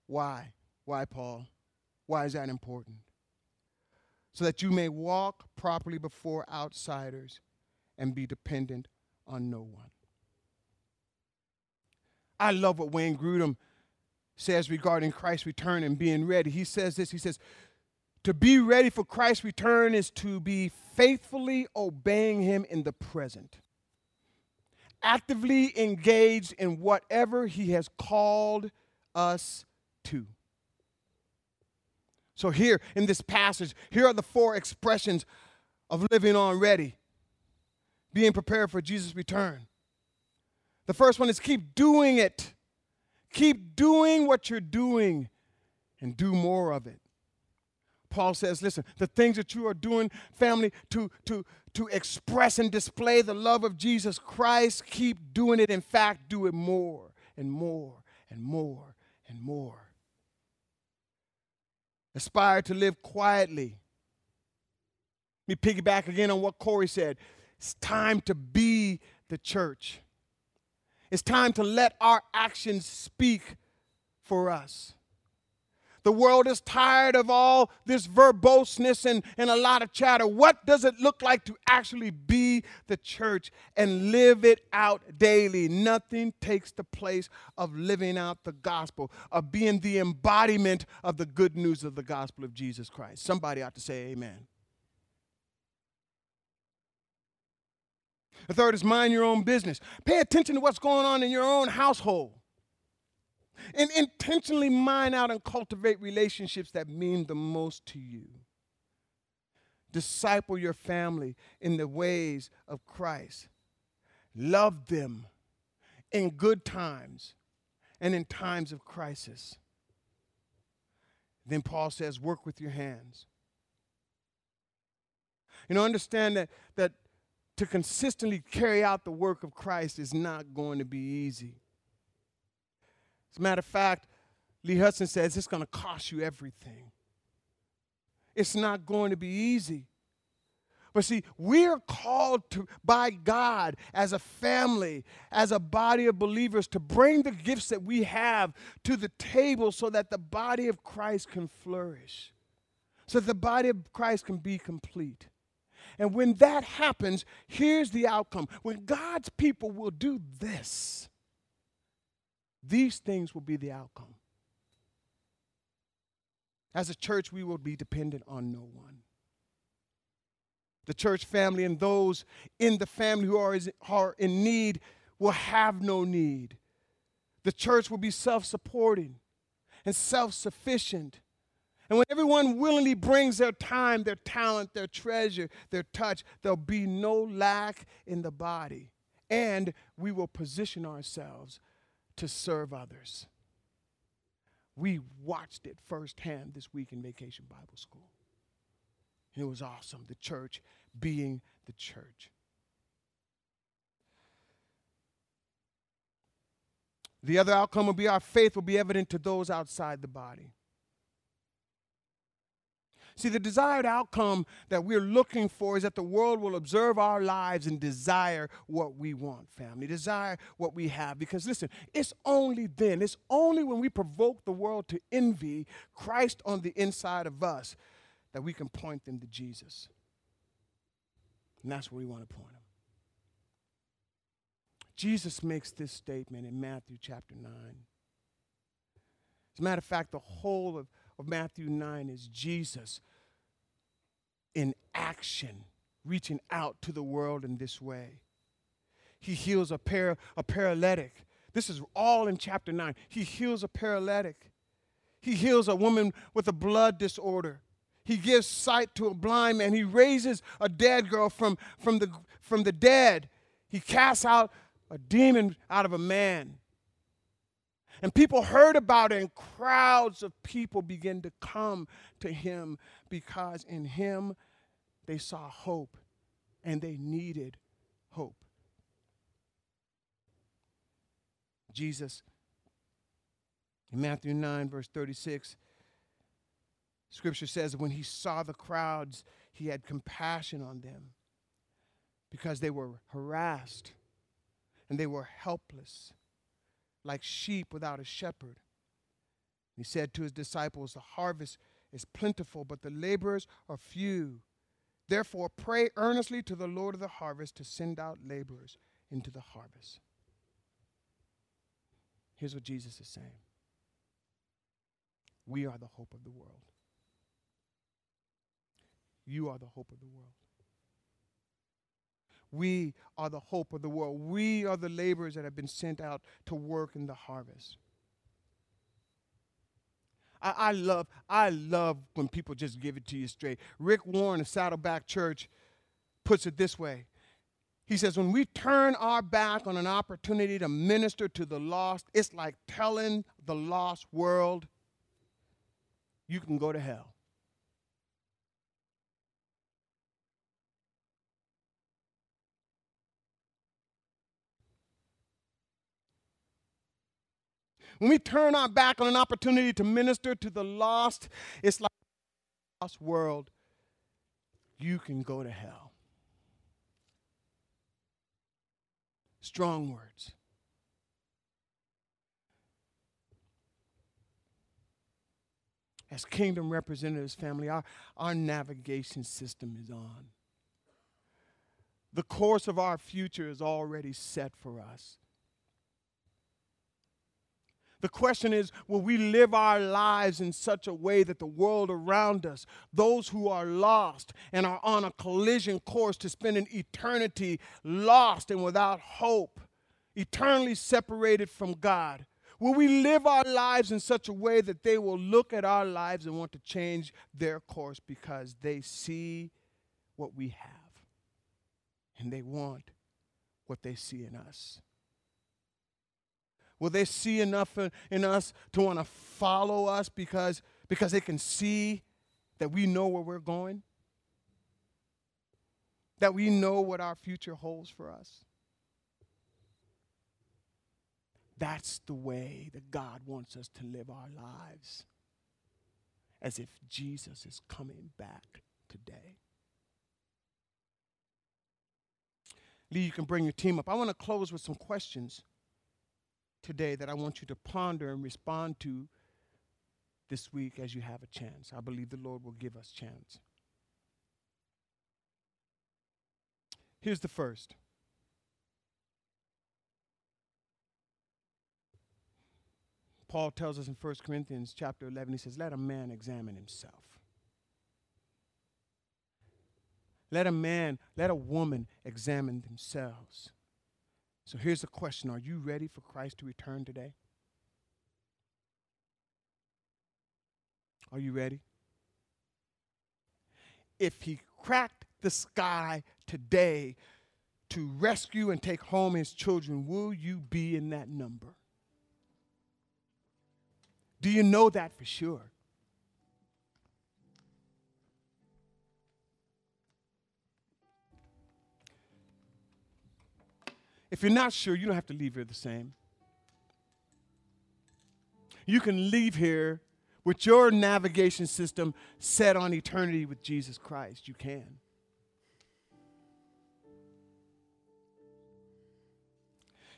Why? 0.08 0.52
Why, 0.86 1.06
Paul? 1.06 1.48
Why 2.12 2.26
is 2.26 2.34
that 2.34 2.50
important? 2.50 2.98
so 4.34 4.46
that 4.46 4.62
you 4.62 4.72
may 4.72 4.90
walk 4.90 5.46
properly 5.56 5.98
before 5.98 6.46
outsiders 6.52 7.40
and 7.98 8.16
be 8.16 8.26
dependent 8.26 8.88
on 9.28 9.50
no 9.50 9.62
one. 9.62 9.92
I 12.40 12.52
love 12.52 12.80
what 12.80 12.92
Wayne 12.92 13.18
Grudem 13.18 13.58
says 14.36 14.70
regarding 14.70 15.12
Christ's 15.12 15.46
return 15.46 15.84
and 15.84 15.98
being 15.98 16.26
ready. 16.26 16.50
He 16.50 16.64
says 16.64 16.96
this 16.96 17.12
He 17.12 17.18
says, 17.18 17.38
To 18.24 18.34
be 18.34 18.58
ready 18.58 18.90
for 18.90 19.04
Christ's 19.04 19.44
return 19.44 19.94
is 19.94 20.10
to 20.12 20.40
be 20.40 20.72
faithfully 20.96 21.68
obeying 21.76 22.42
Him 22.42 22.66
in 22.70 22.84
the 22.84 22.94
present, 22.94 23.58
actively 25.04 25.78
engaged 25.78 26.54
in 26.54 26.80
whatever 26.80 27.48
He 27.48 27.72
has 27.72 27.90
called 28.00 28.72
us 29.14 29.66
to. 30.06 30.26
So, 32.42 32.50
here 32.50 32.82
in 32.96 33.06
this 33.06 33.22
passage, 33.22 33.76
here 33.92 34.08
are 34.08 34.14
the 34.14 34.24
four 34.24 34.56
expressions 34.56 35.28
of 35.92 36.08
living 36.10 36.36
on 36.36 36.58
ready, 36.58 36.96
being 38.14 38.34
prepared 38.34 38.72
for 38.72 38.82
Jesus' 38.82 39.16
return. 39.16 39.68
The 40.88 40.96
first 40.96 41.20
one 41.20 41.30
is 41.30 41.40
keep 41.40 41.76
doing 41.76 42.18
it. 42.18 42.56
Keep 43.32 43.76
doing 43.76 44.26
what 44.26 44.50
you're 44.50 44.60
doing 44.60 45.30
and 46.02 46.18
do 46.18 46.34
more 46.34 46.72
of 46.72 46.88
it. 46.88 47.00
Paul 48.10 48.34
says, 48.34 48.64
listen, 48.64 48.86
the 48.98 49.06
things 49.06 49.36
that 49.36 49.54
you 49.54 49.68
are 49.68 49.76
doing, 49.76 50.10
family, 50.34 50.74
to, 50.90 51.12
to, 51.26 51.46
to 51.76 51.88
express 51.90 52.58
and 52.58 52.72
display 52.72 53.22
the 53.22 53.36
love 53.36 53.64
of 53.64 53.78
Jesus 53.78 54.18
Christ, 54.18 54.88
keep 54.88 55.32
doing 55.32 55.60
it. 55.60 55.70
In 55.70 55.82
fact, 55.82 56.28
do 56.28 56.48
it 56.48 56.56
more 56.56 57.12
and 57.38 57.52
more 57.52 58.02
and 58.32 58.42
more 58.42 58.96
and 59.30 59.40
more. 59.40 59.91
Aspire 62.14 62.62
to 62.64 62.74
live 62.74 63.02
quietly. 63.02 63.78
Let 65.48 65.64
me 65.64 65.74
piggyback 65.74 66.08
again 66.08 66.32
on 66.32 66.42
what 66.42 66.60
Corey 66.60 66.88
said. 66.88 67.18
It's 67.58 67.74
time 67.76 68.22
to 68.22 68.36
be 68.36 69.00
the 69.30 69.38
church. 69.38 70.02
It's 71.10 71.22
time 71.22 71.54
to 71.54 71.64
let 71.64 71.96
our 72.00 72.24
actions 72.34 72.86
speak 72.86 73.56
for 74.24 74.50
us. 74.50 74.94
The 76.04 76.12
world 76.12 76.48
is 76.48 76.62
tired 76.62 77.16
of 77.16 77.30
all 77.30 77.70
this 77.86 78.08
verboseness 78.08 79.06
and, 79.06 79.24
and 79.38 79.50
a 79.50 79.56
lot 79.56 79.84
of 79.84 79.92
chatter. 79.92 80.26
What 80.26 80.66
does 80.66 80.84
it 80.84 80.96
look 81.00 81.22
like 81.22 81.46
to 81.46 81.56
actually 81.70 82.10
be 82.10 82.64
the 82.88 82.98
church 82.98 83.52
and 83.78 84.12
live 84.12 84.44
it 84.44 84.62
out 84.74 85.02
daily? 85.20 85.70
Nothing 85.70 86.34
takes 86.42 86.72
the 86.72 86.84
place 86.84 87.30
of 87.56 87.76
living 87.76 88.18
out 88.18 88.44
the 88.46 88.52
gospel, 88.52 89.12
of 89.32 89.52
being 89.52 89.80
the 89.80 90.00
embodiment 90.00 90.86
of 91.04 91.18
the 91.18 91.26
good 91.26 91.56
news 91.56 91.84
of 91.84 91.94
the 91.96 92.04
gospel 92.04 92.44
of 92.44 92.54
Jesus 92.54 92.90
Christ. 92.90 93.24
Somebody 93.24 93.62
ought 93.62 93.76
to 93.76 93.82
say 93.82 94.08
amen. 94.08 94.48
The 98.48 98.56
third 98.56 98.74
is 98.74 98.84
mind 98.84 99.14
your 99.14 99.24
own 99.24 99.44
business. 99.44 99.80
Pay 100.04 100.20
attention 100.20 100.56
to 100.56 100.62
what's 100.62 100.80
going 100.80 101.06
on 101.06 101.22
in 101.22 101.30
your 101.30 101.44
own 101.44 101.68
household. 101.68 102.34
And 103.74 103.90
intentionally 103.92 104.70
mine 104.70 105.14
out 105.14 105.32
and 105.32 105.44
cultivate 105.44 106.02
relationships 106.02 106.72
that 106.72 106.88
mean 106.88 107.26
the 107.26 107.36
most 107.36 107.86
to 107.88 108.00
you. 108.00 108.28
Disciple 109.92 110.58
your 110.58 110.74
family 110.74 111.36
in 111.60 111.78
the 111.78 111.88
ways 111.88 112.50
of 112.68 112.86
Christ. 112.86 113.48
Love 114.36 114.88
them 114.88 115.28
in 116.12 116.32
good 116.32 116.64
times 116.64 117.36
and 118.00 118.16
in 118.16 118.26
times 118.26 118.72
of 118.72 118.86
crisis. 118.86 119.56
Then 121.46 121.62
Paul 121.62 121.90
says, 121.92 122.20
work 122.20 122.46
with 122.46 122.62
your 122.62 122.72
hands. 122.72 123.26
You 125.68 125.76
know, 125.76 125.84
understand 125.84 126.38
that, 126.38 126.50
that 126.76 126.94
to 127.58 127.66
consistently 127.66 128.42
carry 128.52 128.84
out 128.84 129.04
the 129.04 129.12
work 129.12 129.44
of 129.44 129.54
Christ 129.54 130.00
is 130.00 130.14
not 130.14 130.54
going 130.54 130.80
to 130.80 130.86
be 130.86 130.98
easy. 130.98 131.62
As 133.32 133.38
a 133.38 133.42
matter 133.42 133.60
of 133.60 133.66
fact, 133.66 134.08
Lee 134.64 134.78
Hudson 134.78 135.08
says 135.08 135.38
it's 135.38 135.48
going 135.48 135.64
to 135.64 135.68
cost 135.68 136.12
you 136.12 136.22
everything. 136.22 136.92
It's 138.36 138.56
not 138.56 138.86
going 138.86 139.10
to 139.12 139.18
be 139.18 139.28
easy. 139.28 139.88
But 140.94 141.06
see, 141.06 141.24
we're 141.38 141.80
called 141.80 142.50
to, 142.52 142.68
by 142.84 143.12
God 143.12 143.78
as 143.94 144.12
a 144.12 144.20
family, 144.20 145.06
as 145.32 145.52
a 145.52 145.60
body 145.60 146.06
of 146.08 146.20
believers, 146.20 146.68
to 146.70 146.80
bring 146.80 147.22
the 147.22 147.32
gifts 147.32 147.70
that 147.70 147.84
we 147.84 148.04
have 148.04 148.54
to 148.84 148.98
the 148.98 149.12
table 149.18 149.72
so 149.72 149.90
that 149.90 150.10
the 150.10 150.18
body 150.18 150.68
of 150.68 150.84
Christ 150.84 151.32
can 151.32 151.48
flourish, 151.48 152.34
so 153.08 153.20
that 153.22 153.28
the 153.28 153.34
body 153.34 153.70
of 153.70 153.94
Christ 153.94 154.26
can 154.26 154.38
be 154.38 154.58
complete. 154.58 155.28
And 155.98 156.14
when 156.14 156.34
that 156.36 156.64
happens, 156.64 157.26
here's 157.48 157.92
the 157.92 158.08
outcome. 158.08 158.48
When 158.62 158.84
God's 158.84 159.30
people 159.30 159.72
will 159.72 159.92
do 159.92 160.20
this, 160.40 161.10
these 162.64 163.00
things 163.00 163.34
will 163.34 163.42
be 163.42 163.58
the 163.58 163.72
outcome. 163.72 164.16
As 166.74 166.90
a 166.90 166.96
church, 166.96 167.32
we 167.32 167.44
will 167.44 167.58
be 167.58 167.76
dependent 167.76 168.24
on 168.28 168.52
no 168.52 168.68
one. 168.74 169.00
The 170.86 170.94
church 170.94 171.26
family 171.26 171.64
and 171.64 171.80
those 171.80 172.26
in 172.60 172.78
the 172.78 172.86
family 172.86 173.26
who 173.26 173.38
are, 173.38 174.16
in 174.18 174.44
need 174.44 174.80
will 175.20 175.32
have 175.32 175.82
no 175.82 176.04
need. 176.04 176.58
The 177.44 177.52
church 177.52 177.90
will 177.90 177.98
be 177.98 178.12
self 178.12 178.46
supporting 178.46 179.18
and 179.86 179.96
self 179.96 180.34
sufficient 180.34 181.20
and 181.92 181.98
when 181.98 182.06
everyone 182.10 182.58
willingly 182.58 182.94
brings 182.94 183.38
their 183.38 183.52
time, 183.52 184.04
their 184.04 184.16
talent, 184.16 184.74
their 184.74 184.88
treasure, 184.88 185.50
their 185.72 185.84
touch, 185.84 186.24
there'll 186.42 186.56
be 186.56 186.88
no 186.88 187.14
lack 187.16 187.86
in 188.08 188.22
the 188.22 188.32
body. 188.32 188.92
And 189.30 189.74
we 189.98 190.14
will 190.14 190.30
position 190.30 190.86
ourselves 190.86 191.60
to 192.18 192.28
serve 192.28 192.74
others. 192.74 193.26
We 194.76 195.00
watched 195.22 195.68
it 195.68 195.78
firsthand 195.88 196.54
this 196.54 196.74
week 196.74 196.92
in 196.92 197.02
Vacation 197.02 197.46
Bible 197.50 197.76
School. 197.76 198.08
And 199.36 199.44
it 199.44 199.48
was 199.48 199.62
awesome, 199.62 200.06
the 200.08 200.16
church 200.16 200.62
being 201.00 201.42
the 201.66 201.74
church. 201.74 202.32
The 207.24 207.38
other 207.38 207.54
outcome 207.54 207.86
will 207.86 207.94
be 207.94 208.08
our 208.08 208.20
faith 208.20 208.56
will 208.56 208.64
be 208.64 208.80
evident 208.80 209.10
to 209.10 209.20
those 209.20 209.50
outside 209.50 210.02
the 210.02 210.08
body. 210.08 210.54
See, 213.22 213.30
the 213.30 213.40
desired 213.40 213.86
outcome 213.86 214.48
that 214.70 214.84
we're 214.84 215.00
looking 215.00 215.48
for 215.48 215.78
is 215.78 215.84
that 215.84 215.94
the 215.94 216.02
world 216.02 216.42
will 216.42 216.56
observe 216.56 216.98
our 216.98 217.22
lives 217.22 217.68
and 217.68 217.80
desire 217.80 218.50
what 218.66 218.96
we 218.96 219.14
want, 219.14 219.48
family, 219.52 219.86
desire 219.86 220.40
what 220.58 220.74
we 220.74 220.88
have. 220.88 221.20
Because 221.20 221.46
listen, 221.46 221.70
it's 221.94 222.14
only 222.26 222.66
then, 222.66 223.02
it's 223.04 223.18
only 223.30 223.64
when 223.64 223.80
we 223.80 223.90
provoke 223.90 224.44
the 224.44 224.52
world 224.52 224.88
to 224.88 225.00
envy 225.12 225.68
Christ 225.94 226.42
on 226.46 226.62
the 226.62 226.74
inside 226.76 227.28
of 227.28 227.44
us 227.44 227.76
that 228.34 228.42
we 228.42 228.54
can 228.54 228.70
point 228.70 229.06
them 229.06 229.20
to 229.20 229.28
Jesus. 229.28 229.88
And 231.62 231.72
that's 231.72 231.92
where 231.92 232.00
we 232.00 232.06
want 232.06 232.28
to 232.28 232.36
point 232.36 232.48
them. 232.48 232.58
Jesus 234.96 235.44
makes 235.44 235.72
this 235.72 235.92
statement 235.92 236.48
in 236.48 236.60
Matthew 236.60 236.98
chapter 237.00 237.36
9. 237.36 237.52
As 239.54 239.60
a 239.60 239.64
matter 239.64 239.80
of 239.80 239.86
fact, 239.86 240.12
the 240.12 240.20
whole 240.20 240.78
of, 240.78 240.88
of 241.22 241.28
Matthew 241.28 241.70
9 241.70 242.10
is 242.10 242.28
Jesus 242.28 243.00
in 244.56 244.74
action, 244.96 245.66
reaching 246.04 246.40
out 246.50 246.82
to 246.82 246.92
the 246.92 247.04
world 247.04 247.46
in 247.46 247.58
this 247.58 247.80
way. 247.80 248.22
He 249.20 249.36
heals 249.36 249.72
a, 249.72 249.78
para, 249.78 250.18
a 250.36 250.42
paralytic. 250.42 251.14
This 251.54 251.70
is 251.70 251.80
all 251.96 252.28
in 252.28 252.38
chapter 252.38 252.72
9. 252.72 252.96
He 253.08 253.24
heals 253.24 253.64
a 253.64 253.68
paralytic. 253.68 254.52
He 255.22 255.36
heals 255.36 255.68
a 255.68 255.76
woman 255.76 256.12
with 256.34 256.48
a 256.48 256.54
blood 256.54 256.98
disorder. 256.98 257.62
He 258.04 258.18
gives 258.18 258.48
sight 258.48 258.96
to 258.96 259.06
a 259.06 259.14
blind 259.14 259.60
man. 259.60 259.76
He 259.76 259.84
raises 259.84 260.42
a 260.60 260.68
dead 260.68 261.08
girl 261.08 261.30
from, 261.30 261.56
from, 261.78 262.00
the, 262.00 262.10
from 262.42 262.64
the 262.64 262.72
dead. 262.72 263.30
He 263.68 263.80
casts 263.80 264.26
out 264.26 264.52
a 264.90 264.98
demon 264.98 265.56
out 265.70 265.86
of 265.86 265.94
a 265.94 266.00
man. 266.00 266.58
And 268.02 268.14
people 268.14 268.42
heard 268.42 268.76
about 268.76 269.12
it, 269.12 269.22
and 269.22 269.34
crowds 269.36 270.24
of 270.24 270.34
people 270.42 270.82
began 270.82 271.22
to 271.22 271.32
come 271.40 271.88
to 272.20 272.32
him 272.32 272.80
because 273.10 273.64
in 273.64 273.86
him 273.86 274.36
they 275.06 275.20
saw 275.20 275.50
hope 275.50 275.98
and 276.64 276.82
they 276.82 276.98
needed 277.00 277.58
hope. 278.10 278.36
Jesus, 281.72 282.24
in 283.92 284.02
Matthew 284.02 284.34
9, 284.34 284.70
verse 284.70 284.88
36, 284.88 285.56
scripture 287.10 287.48
says, 287.48 287.78
when 287.78 287.92
he 287.92 288.04
saw 288.04 288.42
the 288.44 288.54
crowds, 288.54 289.24
he 289.54 289.68
had 289.68 289.86
compassion 289.86 290.62
on 290.62 290.82
them 290.82 291.12
because 292.32 292.60
they 292.60 292.70
were 292.70 293.00
harassed 293.12 293.94
and 294.90 295.00
they 295.00 295.06
were 295.06 295.24
helpless 295.24 296.14
like 297.04 297.24
sheep 297.24 297.74
without 297.74 298.00
a 298.00 298.04
shepherd. 298.04 298.60
He 299.76 299.84
said 299.84 300.14
to 300.14 300.24
his 300.24 300.32
disciples, 300.32 300.94
The 300.94 301.00
harvest 301.00 301.58
is 301.92 302.06
plentiful, 302.06 302.64
but 302.66 302.82
the 302.82 302.90
laborers 302.90 303.48
are 303.68 303.78
few. 303.78 304.42
Therefore, 305.08 305.50
pray 305.50 305.90
earnestly 305.98 306.42
to 306.44 306.56
the 306.56 306.68
Lord 306.68 306.96
of 306.96 307.02
the 307.02 307.08
harvest 307.08 307.56
to 307.56 307.64
send 307.64 308.00
out 308.00 308.20
laborers 308.26 308.78
into 309.10 309.30
the 309.30 309.42
harvest. 309.42 310.00
Here's 312.36 312.54
what 312.54 312.64
Jesus 312.64 313.00
is 313.00 313.08
saying 313.08 313.40
We 315.46 315.66
are 315.66 315.78
the 315.78 315.90
hope 315.94 316.14
of 316.14 316.24
the 316.24 316.32
world. 316.32 316.72
You 319.26 319.50
are 319.50 319.58
the 319.58 319.68
hope 319.68 319.92
of 319.92 320.00
the 320.00 320.08
world. 320.08 320.34
We 322.52 322.94
are 323.18 323.30
the 323.30 323.40
hope 323.40 323.74
of 323.74 323.82
the 323.82 323.90
world. 323.90 324.20
We 324.20 324.66
are 324.66 324.78
the 324.78 324.90
laborers 324.90 325.36
that 325.36 325.46
have 325.46 325.56
been 325.56 325.68
sent 325.68 326.02
out 326.02 326.22
to 326.48 326.56
work 326.56 326.96
in 326.96 327.08
the 327.08 327.14
harvest. 327.14 327.78
I, 330.42 330.54
I, 330.58 330.72
love, 330.72 331.08
I 331.30 331.50
love 331.50 331.98
when 332.14 332.28
people 332.28 332.56
just 332.56 332.80
give 332.80 332.98
it 332.98 333.08
to 333.08 333.18
you 333.18 333.28
straight. 333.28 333.60
Rick 333.80 334.06
Warren 334.06 334.42
of 334.42 334.48
Saddleback 334.48 335.06
Church 335.06 335.50
puts 336.24 336.46
it 336.46 336.58
this 336.58 336.78
way. 336.78 337.06
He 337.86 337.98
says, 337.98 338.18
when 338.18 338.32
we 338.32 338.46
turn 338.46 338.96
our 338.96 339.22
back 339.22 339.68
on 339.68 339.76
an 339.76 339.88
opportunity 339.88 340.58
to 340.60 340.70
minister 340.70 341.28
to 341.28 341.46
the 341.46 341.60
lost, 341.60 342.06
it's 342.14 342.34
like 342.34 342.56
telling 342.68 343.26
the 343.46 343.56
lost 343.56 344.06
world, 344.12 344.68
you 346.28 346.40
can 346.40 346.58
go 346.58 346.72
to 346.72 346.80
hell. 346.80 347.11
When 358.02 358.10
we 358.10 358.18
turn 358.18 358.56
our 358.56 358.68
back 358.68 359.00
on 359.00 359.08
an 359.08 359.16
opportunity 359.16 359.74
to 359.74 359.84
minister 359.84 360.34
to 360.34 360.50
the 360.50 360.64
lost, 360.64 361.30
it's 361.62 361.80
like 361.80 361.92
lost 362.82 363.00
world. 363.00 363.52
You 364.80 364.98
can 364.98 365.22
go 365.22 365.44
to 365.44 365.52
hell. 365.52 365.92
Strong 369.40 369.94
words. 369.94 370.32
As 376.10 376.26
kingdom 376.26 376.72
representatives, 376.72 377.36
family, 377.36 377.70
our, 377.70 377.84
our 378.18 378.34
navigation 378.34 379.24
system 379.24 379.78
is 379.80 379.92
on. 379.92 380.30
The 382.12 382.24
course 382.24 382.68
of 382.68 382.80
our 382.80 382.98
future 382.98 383.48
is 383.48 383.62
already 383.62 384.12
set 384.12 384.54
for 384.56 384.80
us. 384.80 385.20
The 388.02 388.10
question 388.10 388.52
is 388.52 388.72
will 388.88 389.02
we 389.02 389.18
live 389.18 389.54
our 389.54 389.80
lives 389.80 390.42
in 390.42 390.52
such 390.52 390.88
a 390.88 390.94
way 390.94 391.24
that 391.24 391.40
the 391.40 391.46
world 391.46 391.90
around 391.90 392.46
us, 392.46 392.66
those 392.92 393.30
who 393.30 393.48
are 393.48 393.66
lost 393.66 394.34
and 394.52 394.66
are 394.66 394.80
on 394.84 395.04
a 395.04 395.12
collision 395.12 395.80
course 395.82 396.18
to 396.18 396.30
spend 396.30 396.58
an 396.58 396.68
eternity 396.72 397.60
lost 397.84 398.52
and 398.52 398.64
without 398.64 399.00
hope, 399.00 399.60
eternally 400.16 400.76
separated 400.76 401.50
from 401.50 401.74
God, 401.74 402.26
will 402.60 402.74
we 402.74 403.04
live 403.04 403.28
our 403.28 403.44
lives 403.44 403.92
in 403.92 404.00
such 404.00 404.28
a 404.28 404.34
way 404.34 404.62
that 404.62 404.84
they 404.84 404.98
will 404.98 405.20
look 405.20 405.54
at 405.54 405.64
our 405.64 405.86
lives 405.86 406.26
and 406.26 406.38
want 406.38 406.52
to 406.52 406.60
change 406.60 407.14
their 407.34 407.60
course 407.60 408.00
because 408.00 408.56
they 408.62 408.82
see 408.82 409.52
what 410.16 410.36
we 410.36 410.50
have 410.50 410.72
and 412.20 412.34
they 412.34 412.42
want 412.42 412.92
what 413.68 413.84
they 413.84 413.96
see 413.96 414.24
in 414.24 414.36
us? 414.36 414.82
Will 416.82 416.90
they 416.90 417.06
see 417.06 417.42
enough 417.42 417.78
in 418.10 418.26
us 418.26 418.54
to 418.74 418.82
want 418.82 418.98
to 418.98 419.06
follow 419.06 419.86
us 419.86 420.10
because, 420.10 420.64
because 420.90 421.12
they 421.12 421.22
can 421.22 421.38
see 421.38 422.02
that 422.58 422.72
we 422.72 422.88
know 422.88 423.08
where 423.08 423.22
we're 423.22 423.38
going? 423.38 423.84
That 426.18 426.34
we 426.34 426.50
know 426.50 426.82
what 426.82 427.00
our 427.00 427.14
future 427.14 427.54
holds 427.54 427.92
for 427.92 428.10
us? 428.10 428.46
That's 431.60 432.00
the 432.08 432.16
way 432.16 432.72
that 432.74 432.90
God 432.90 433.22
wants 433.28 433.56
us 433.56 433.70
to 433.76 433.86
live 433.86 434.10
our 434.10 434.30
lives, 434.36 435.06
as 436.42 436.58
if 436.58 436.70
Jesus 436.90 437.46
is 437.46 437.62
coming 437.70 438.10
back 438.18 438.64
today. 438.90 439.38
Lee, 442.90 443.02
you 443.02 443.12
can 443.12 443.26
bring 443.26 443.44
your 443.44 443.54
team 443.54 443.78
up. 443.78 443.88
I 443.88 443.94
want 443.94 444.10
to 444.10 444.16
close 444.16 444.52
with 444.52 444.62
some 444.62 444.74
questions 444.74 445.44
today 446.62 446.96
that 446.96 447.10
I 447.10 447.14
want 447.14 447.42
you 447.42 447.48
to 447.48 447.56
ponder 447.56 448.12
and 448.12 448.24
respond 448.24 448.80
to 448.82 449.08
this 450.30 450.54
week 450.54 450.80
as 450.80 450.96
you 450.96 451.02
have 451.02 451.22
a 451.24 451.28
chance. 451.28 451.72
I 451.76 451.82
believe 451.82 452.10
the 452.10 452.18
Lord 452.18 452.44
will 452.44 452.54
give 452.54 452.76
us 452.76 452.92
chance. 452.92 453.40
Here's 457.02 457.20
the 457.20 457.28
first. 457.28 457.76
Paul 463.28 463.50
tells 463.50 463.80
us 463.80 463.88
in 463.88 463.96
1 464.00 464.16
Corinthians 464.26 464.74
chapter 464.76 465.08
11, 465.08 465.34
he 465.34 465.38
says, 465.38 465.58
Let 465.58 465.74
a 465.74 465.78
man 465.78 466.12
examine 466.12 466.56
himself. 466.56 467.04
Let 470.32 470.48
a 470.48 470.52
man, 470.52 471.00
let 471.18 471.30
a 471.30 471.36
woman 471.36 471.88
examine 472.06 472.62
themselves. 472.62 473.52
So 474.46 474.58
here's 474.58 474.82
the 474.82 474.88
question 474.88 475.30
Are 475.30 475.40
you 475.40 475.58
ready 475.58 475.88
for 475.88 476.02
Christ 476.02 476.40
to 476.40 476.46
return 476.46 476.86
today? 476.86 477.14
Are 481.12 481.20
you 481.20 481.32
ready? 481.32 481.60
If 484.00 484.22
he 484.22 484.40
cracked 484.64 485.06
the 485.22 485.30
sky 485.30 486.04
today 486.26 486.96
to 487.70 487.88
rescue 488.00 488.52
and 488.52 488.62
take 488.62 488.82
home 488.82 489.16
his 489.16 489.32
children, 489.34 489.86
will 489.86 490.14
you 490.14 490.38
be 490.38 490.76
in 490.76 490.90
that 490.90 491.10
number? 491.10 491.56
Do 494.22 494.30
you 494.30 494.44
know 494.44 494.70
that 494.70 494.98
for 494.98 495.06
sure? 495.06 495.52
If 504.12 504.22
you're 504.22 504.32
not 504.32 504.52
sure, 504.52 504.76
you 504.76 504.86
don't 504.86 504.96
have 504.96 505.08
to 505.08 505.14
leave 505.14 505.36
here 505.36 505.46
the 505.46 505.54
same. 505.54 505.94
You 508.66 508.82
can 508.82 509.10
leave 509.10 509.36
here 509.36 509.82
with 510.24 510.46
your 510.46 510.70
navigation 510.70 511.48
system 511.48 511.94
set 512.20 512.56
on 512.56 512.74
eternity 512.74 513.26
with 513.26 513.42
Jesus 513.42 513.78
Christ. 513.78 514.28
You 514.28 514.34
can. 514.34 514.80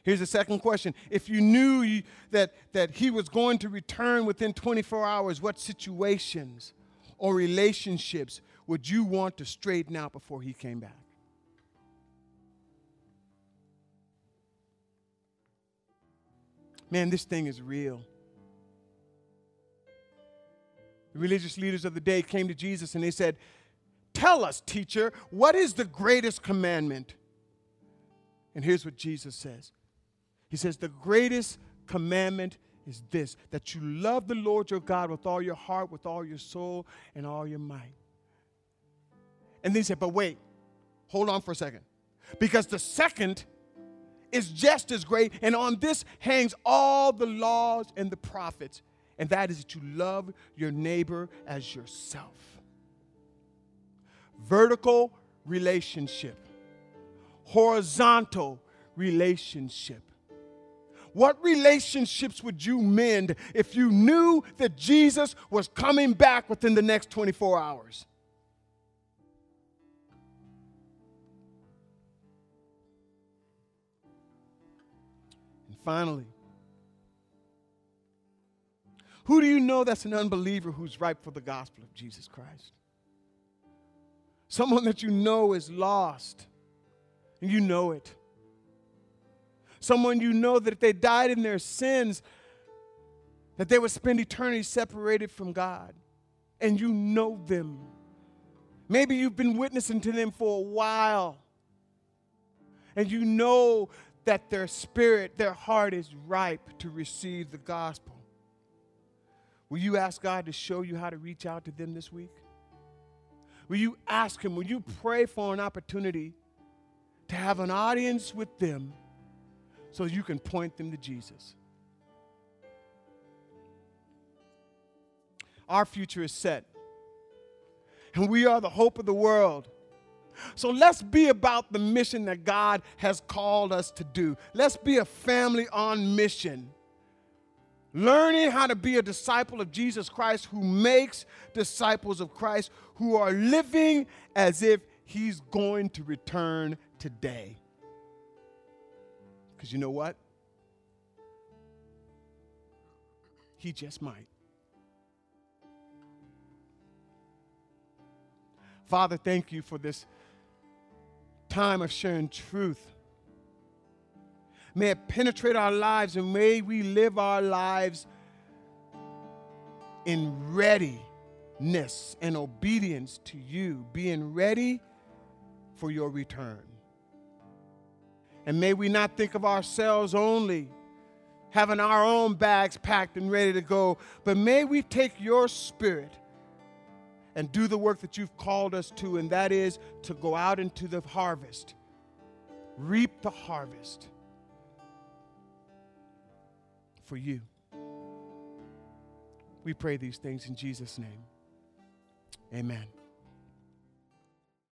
Here's 0.03 0.19
the 0.19 0.25
second 0.25 0.59
question. 0.59 0.93
If 1.09 1.29
you 1.29 1.41
knew 1.41 2.01
that, 2.31 2.53
that 2.73 2.91
he 2.91 3.09
was 3.09 3.29
going 3.29 3.57
to 3.59 3.69
return 3.69 4.25
within 4.25 4.53
24 4.53 5.05
hours, 5.05 5.41
what 5.41 5.57
situations 5.57 6.73
or 7.17 7.33
relationships 7.33 8.41
would 8.67 8.87
you 8.87 9.05
want 9.05 9.37
to 9.37 9.45
straighten 9.45 9.95
out 9.95 10.11
before 10.11 10.41
he 10.41 10.53
came 10.53 10.79
back? 10.79 11.02
Man, 16.93 17.09
this 17.09 17.23
thing 17.23 17.47
is 17.47 17.59
real. 17.59 18.03
The 21.13 21.19
religious 21.19 21.57
leaders 21.57 21.85
of 21.85 21.95
the 21.95 21.99
day 21.99 22.21
came 22.21 22.47
to 22.47 22.53
Jesus 22.53 22.93
and 22.93 23.03
they 23.03 23.11
said, 23.11 23.35
Tell 24.13 24.45
us, 24.45 24.61
teacher, 24.61 25.11
what 25.31 25.55
is 25.55 25.73
the 25.73 25.85
greatest 25.85 26.43
commandment? 26.43 27.15
And 28.53 28.63
here's 28.63 28.85
what 28.85 28.95
Jesus 28.95 29.35
says 29.35 29.71
He 30.49 30.55
says, 30.55 30.77
The 30.77 30.89
greatest 30.89 31.57
commandment 31.87 32.59
is 32.87 33.01
this 33.09 33.37
that 33.49 33.73
you 33.73 33.81
love 33.81 34.27
the 34.27 34.35
Lord 34.35 34.69
your 34.69 34.79
God 34.79 35.09
with 35.09 35.25
all 35.25 35.41
your 35.41 35.55
heart, 35.55 35.91
with 35.91 36.05
all 36.05 36.23
your 36.23 36.37
soul, 36.37 36.85
and 37.15 37.25
all 37.25 37.47
your 37.47 37.59
might. 37.59 37.95
And 39.63 39.75
they 39.75 39.81
said, 39.81 39.99
But 39.99 40.09
wait, 40.09 40.37
hold 41.07 41.27
on 41.27 41.41
for 41.41 41.53
a 41.53 41.55
second. 41.55 41.81
Because 42.39 42.67
the 42.67 42.79
second 42.79 43.45
is 44.33 44.49
just 44.49 44.91
as 44.91 45.03
great, 45.05 45.33
and 45.41 45.55
on 45.55 45.79
this 45.79 46.05
hangs 46.19 46.53
all 46.65 47.11
the 47.13 47.25
laws 47.25 47.85
and 47.95 48.11
the 48.11 48.17
prophets, 48.17 48.81
and 49.17 49.29
that 49.29 49.49
is 49.49 49.63
to 49.65 49.79
love 49.83 50.33
your 50.55 50.71
neighbor 50.71 51.29
as 51.47 51.75
yourself. 51.75 52.35
Vertical 54.45 55.13
relationship, 55.45 56.47
horizontal 57.43 58.59
relationship. 58.95 60.01
What 61.13 61.41
relationships 61.43 62.41
would 62.41 62.65
you 62.65 62.79
mend 62.81 63.35
if 63.53 63.75
you 63.75 63.91
knew 63.91 64.43
that 64.57 64.75
Jesus 64.75 65.35
was 65.51 65.67
coming 65.67 66.13
back 66.13 66.49
within 66.49 66.73
the 66.73 66.81
next 66.81 67.11
24 67.11 67.61
hours? 67.61 68.07
Finally, 75.83 76.25
Who 79.25 79.39
do 79.39 79.47
you 79.47 79.59
know 79.59 79.83
that's 79.83 80.05
an 80.05 80.13
unbeliever 80.13 80.71
who's 80.71 80.99
ripe 80.99 81.23
for 81.23 81.31
the 81.31 81.41
gospel 81.41 81.83
of 81.83 81.93
Jesus 81.93 82.27
Christ? 82.27 82.73
Someone 84.47 84.83
that 84.83 85.01
you 85.01 85.09
know 85.09 85.53
is 85.53 85.71
lost, 85.71 86.45
and 87.41 87.49
you 87.49 87.59
know 87.59 87.91
it. 87.91 88.13
Someone 89.79 90.19
you 90.19 90.33
know 90.33 90.59
that 90.59 90.73
if 90.73 90.79
they 90.79 90.93
died 90.93 91.31
in 91.31 91.41
their 91.41 91.59
sins, 91.59 92.21
that 93.57 93.69
they 93.69 93.79
would 93.79 93.91
spend 93.91 94.19
eternity 94.19 94.63
separated 94.63 95.31
from 95.31 95.53
God, 95.53 95.93
and 96.59 96.79
you 96.79 96.89
know 96.89 97.39
them. 97.47 97.79
Maybe 98.89 99.15
you've 99.15 99.35
been 99.35 99.57
witnessing 99.57 100.01
to 100.01 100.11
them 100.11 100.31
for 100.31 100.59
a 100.59 100.61
while, 100.61 101.37
and 102.95 103.09
you 103.09 103.23
know 103.23 103.89
that 104.25 104.49
their 104.49 104.67
spirit, 104.67 105.37
their 105.37 105.53
heart 105.53 105.93
is 105.93 106.13
ripe 106.27 106.77
to 106.79 106.89
receive 106.89 107.51
the 107.51 107.57
gospel. 107.57 108.15
Will 109.69 109.79
you 109.79 109.97
ask 109.97 110.21
God 110.21 110.45
to 110.45 110.51
show 110.51 110.81
you 110.81 110.95
how 110.95 111.09
to 111.09 111.17
reach 111.17 111.45
out 111.45 111.65
to 111.65 111.71
them 111.71 111.93
this 111.93 112.11
week? 112.11 112.31
Will 113.67 113.77
you 113.77 113.97
ask 114.07 114.43
Him, 114.43 114.55
will 114.55 114.65
you 114.65 114.83
pray 115.01 115.25
for 115.25 115.53
an 115.53 115.59
opportunity 115.59 116.33
to 117.27 117.35
have 117.35 117.59
an 117.59 117.71
audience 117.71 118.35
with 118.35 118.59
them 118.59 118.93
so 119.91 120.05
you 120.05 120.23
can 120.23 120.37
point 120.39 120.77
them 120.77 120.91
to 120.91 120.97
Jesus? 120.97 121.55
Our 125.67 125.85
future 125.85 126.23
is 126.23 126.31
set, 126.31 126.65
and 128.13 128.29
we 128.29 128.45
are 128.45 128.61
the 128.61 128.69
hope 128.69 128.99
of 128.99 129.05
the 129.05 129.13
world. 129.13 129.69
So 130.55 130.69
let's 130.69 131.01
be 131.01 131.29
about 131.29 131.71
the 131.71 131.79
mission 131.79 132.25
that 132.25 132.43
God 132.43 132.81
has 132.97 133.21
called 133.27 133.71
us 133.71 133.91
to 133.91 134.03
do. 134.03 134.37
Let's 134.53 134.77
be 134.77 134.97
a 134.97 135.05
family 135.05 135.67
on 135.71 136.15
mission. 136.15 136.69
Learning 137.93 138.49
how 138.49 138.67
to 138.67 138.75
be 138.75 138.97
a 138.97 139.01
disciple 139.01 139.61
of 139.61 139.71
Jesus 139.71 140.09
Christ 140.09 140.45
who 140.45 140.63
makes 140.63 141.25
disciples 141.53 142.19
of 142.21 142.33
Christ 142.33 142.71
who 142.95 143.15
are 143.15 143.31
living 143.31 144.07
as 144.35 144.63
if 144.63 144.81
he's 145.05 145.39
going 145.51 145.89
to 145.89 146.03
return 146.03 146.77
today. 146.97 147.57
Because 149.55 149.71
you 149.71 149.77
know 149.77 149.91
what? 149.91 150.15
He 153.57 153.71
just 153.71 154.01
might. 154.01 154.27
Father, 158.85 159.17
thank 159.17 159.51
you 159.51 159.61
for 159.61 159.77
this 159.77 160.05
time 161.53 161.83
of 161.83 161.91
sharing 161.91 162.27
truth. 162.27 162.83
May 164.73 164.89
it 164.89 165.07
penetrate 165.07 165.55
our 165.55 165.71
lives 165.71 166.15
and 166.15 166.33
may 166.33 166.63
we 166.63 166.81
live 166.81 167.19
our 167.19 167.43
lives 167.43 168.07
in 170.05 170.33
readiness 170.51 172.15
and 172.21 172.35
obedience 172.35 173.19
to 173.25 173.37
you, 173.37 173.85
being 173.93 174.33
ready 174.33 174.81
for 175.75 175.91
your 175.91 176.09
return. 176.09 176.63
And 178.47 178.59
may 178.59 178.73
we 178.73 178.89
not 178.89 179.15
think 179.15 179.35
of 179.35 179.45
ourselves 179.45 180.15
only 180.15 180.71
having 181.51 181.79
our 181.79 182.03
own 182.03 182.33
bags 182.33 182.77
packed 182.77 183.15
and 183.15 183.29
ready 183.29 183.53
to 183.53 183.61
go, 183.61 183.99
but 184.23 184.37
may 184.37 184.65
we 184.65 184.81
take 184.81 185.21
your 185.21 185.47
spirit 185.47 186.15
and 187.35 187.51
do 187.51 187.67
the 187.67 187.77
work 187.77 187.99
that 188.01 188.17
you've 188.17 188.35
called 188.37 188.73
us 188.73 188.91
to, 188.97 189.17
and 189.17 189.29
that 189.29 189.51
is 189.51 189.79
to 190.03 190.13
go 190.13 190.35
out 190.35 190.59
into 190.59 190.87
the 190.87 191.01
harvest, 191.01 191.75
reap 192.77 193.21
the 193.21 193.29
harvest 193.29 194.09
for 197.05 197.17
you. 197.17 197.41
We 199.63 199.73
pray 199.73 199.97
these 199.97 200.17
things 200.17 200.47
in 200.47 200.55
Jesus' 200.55 200.97
name. 200.97 201.23
Amen. 202.53 202.85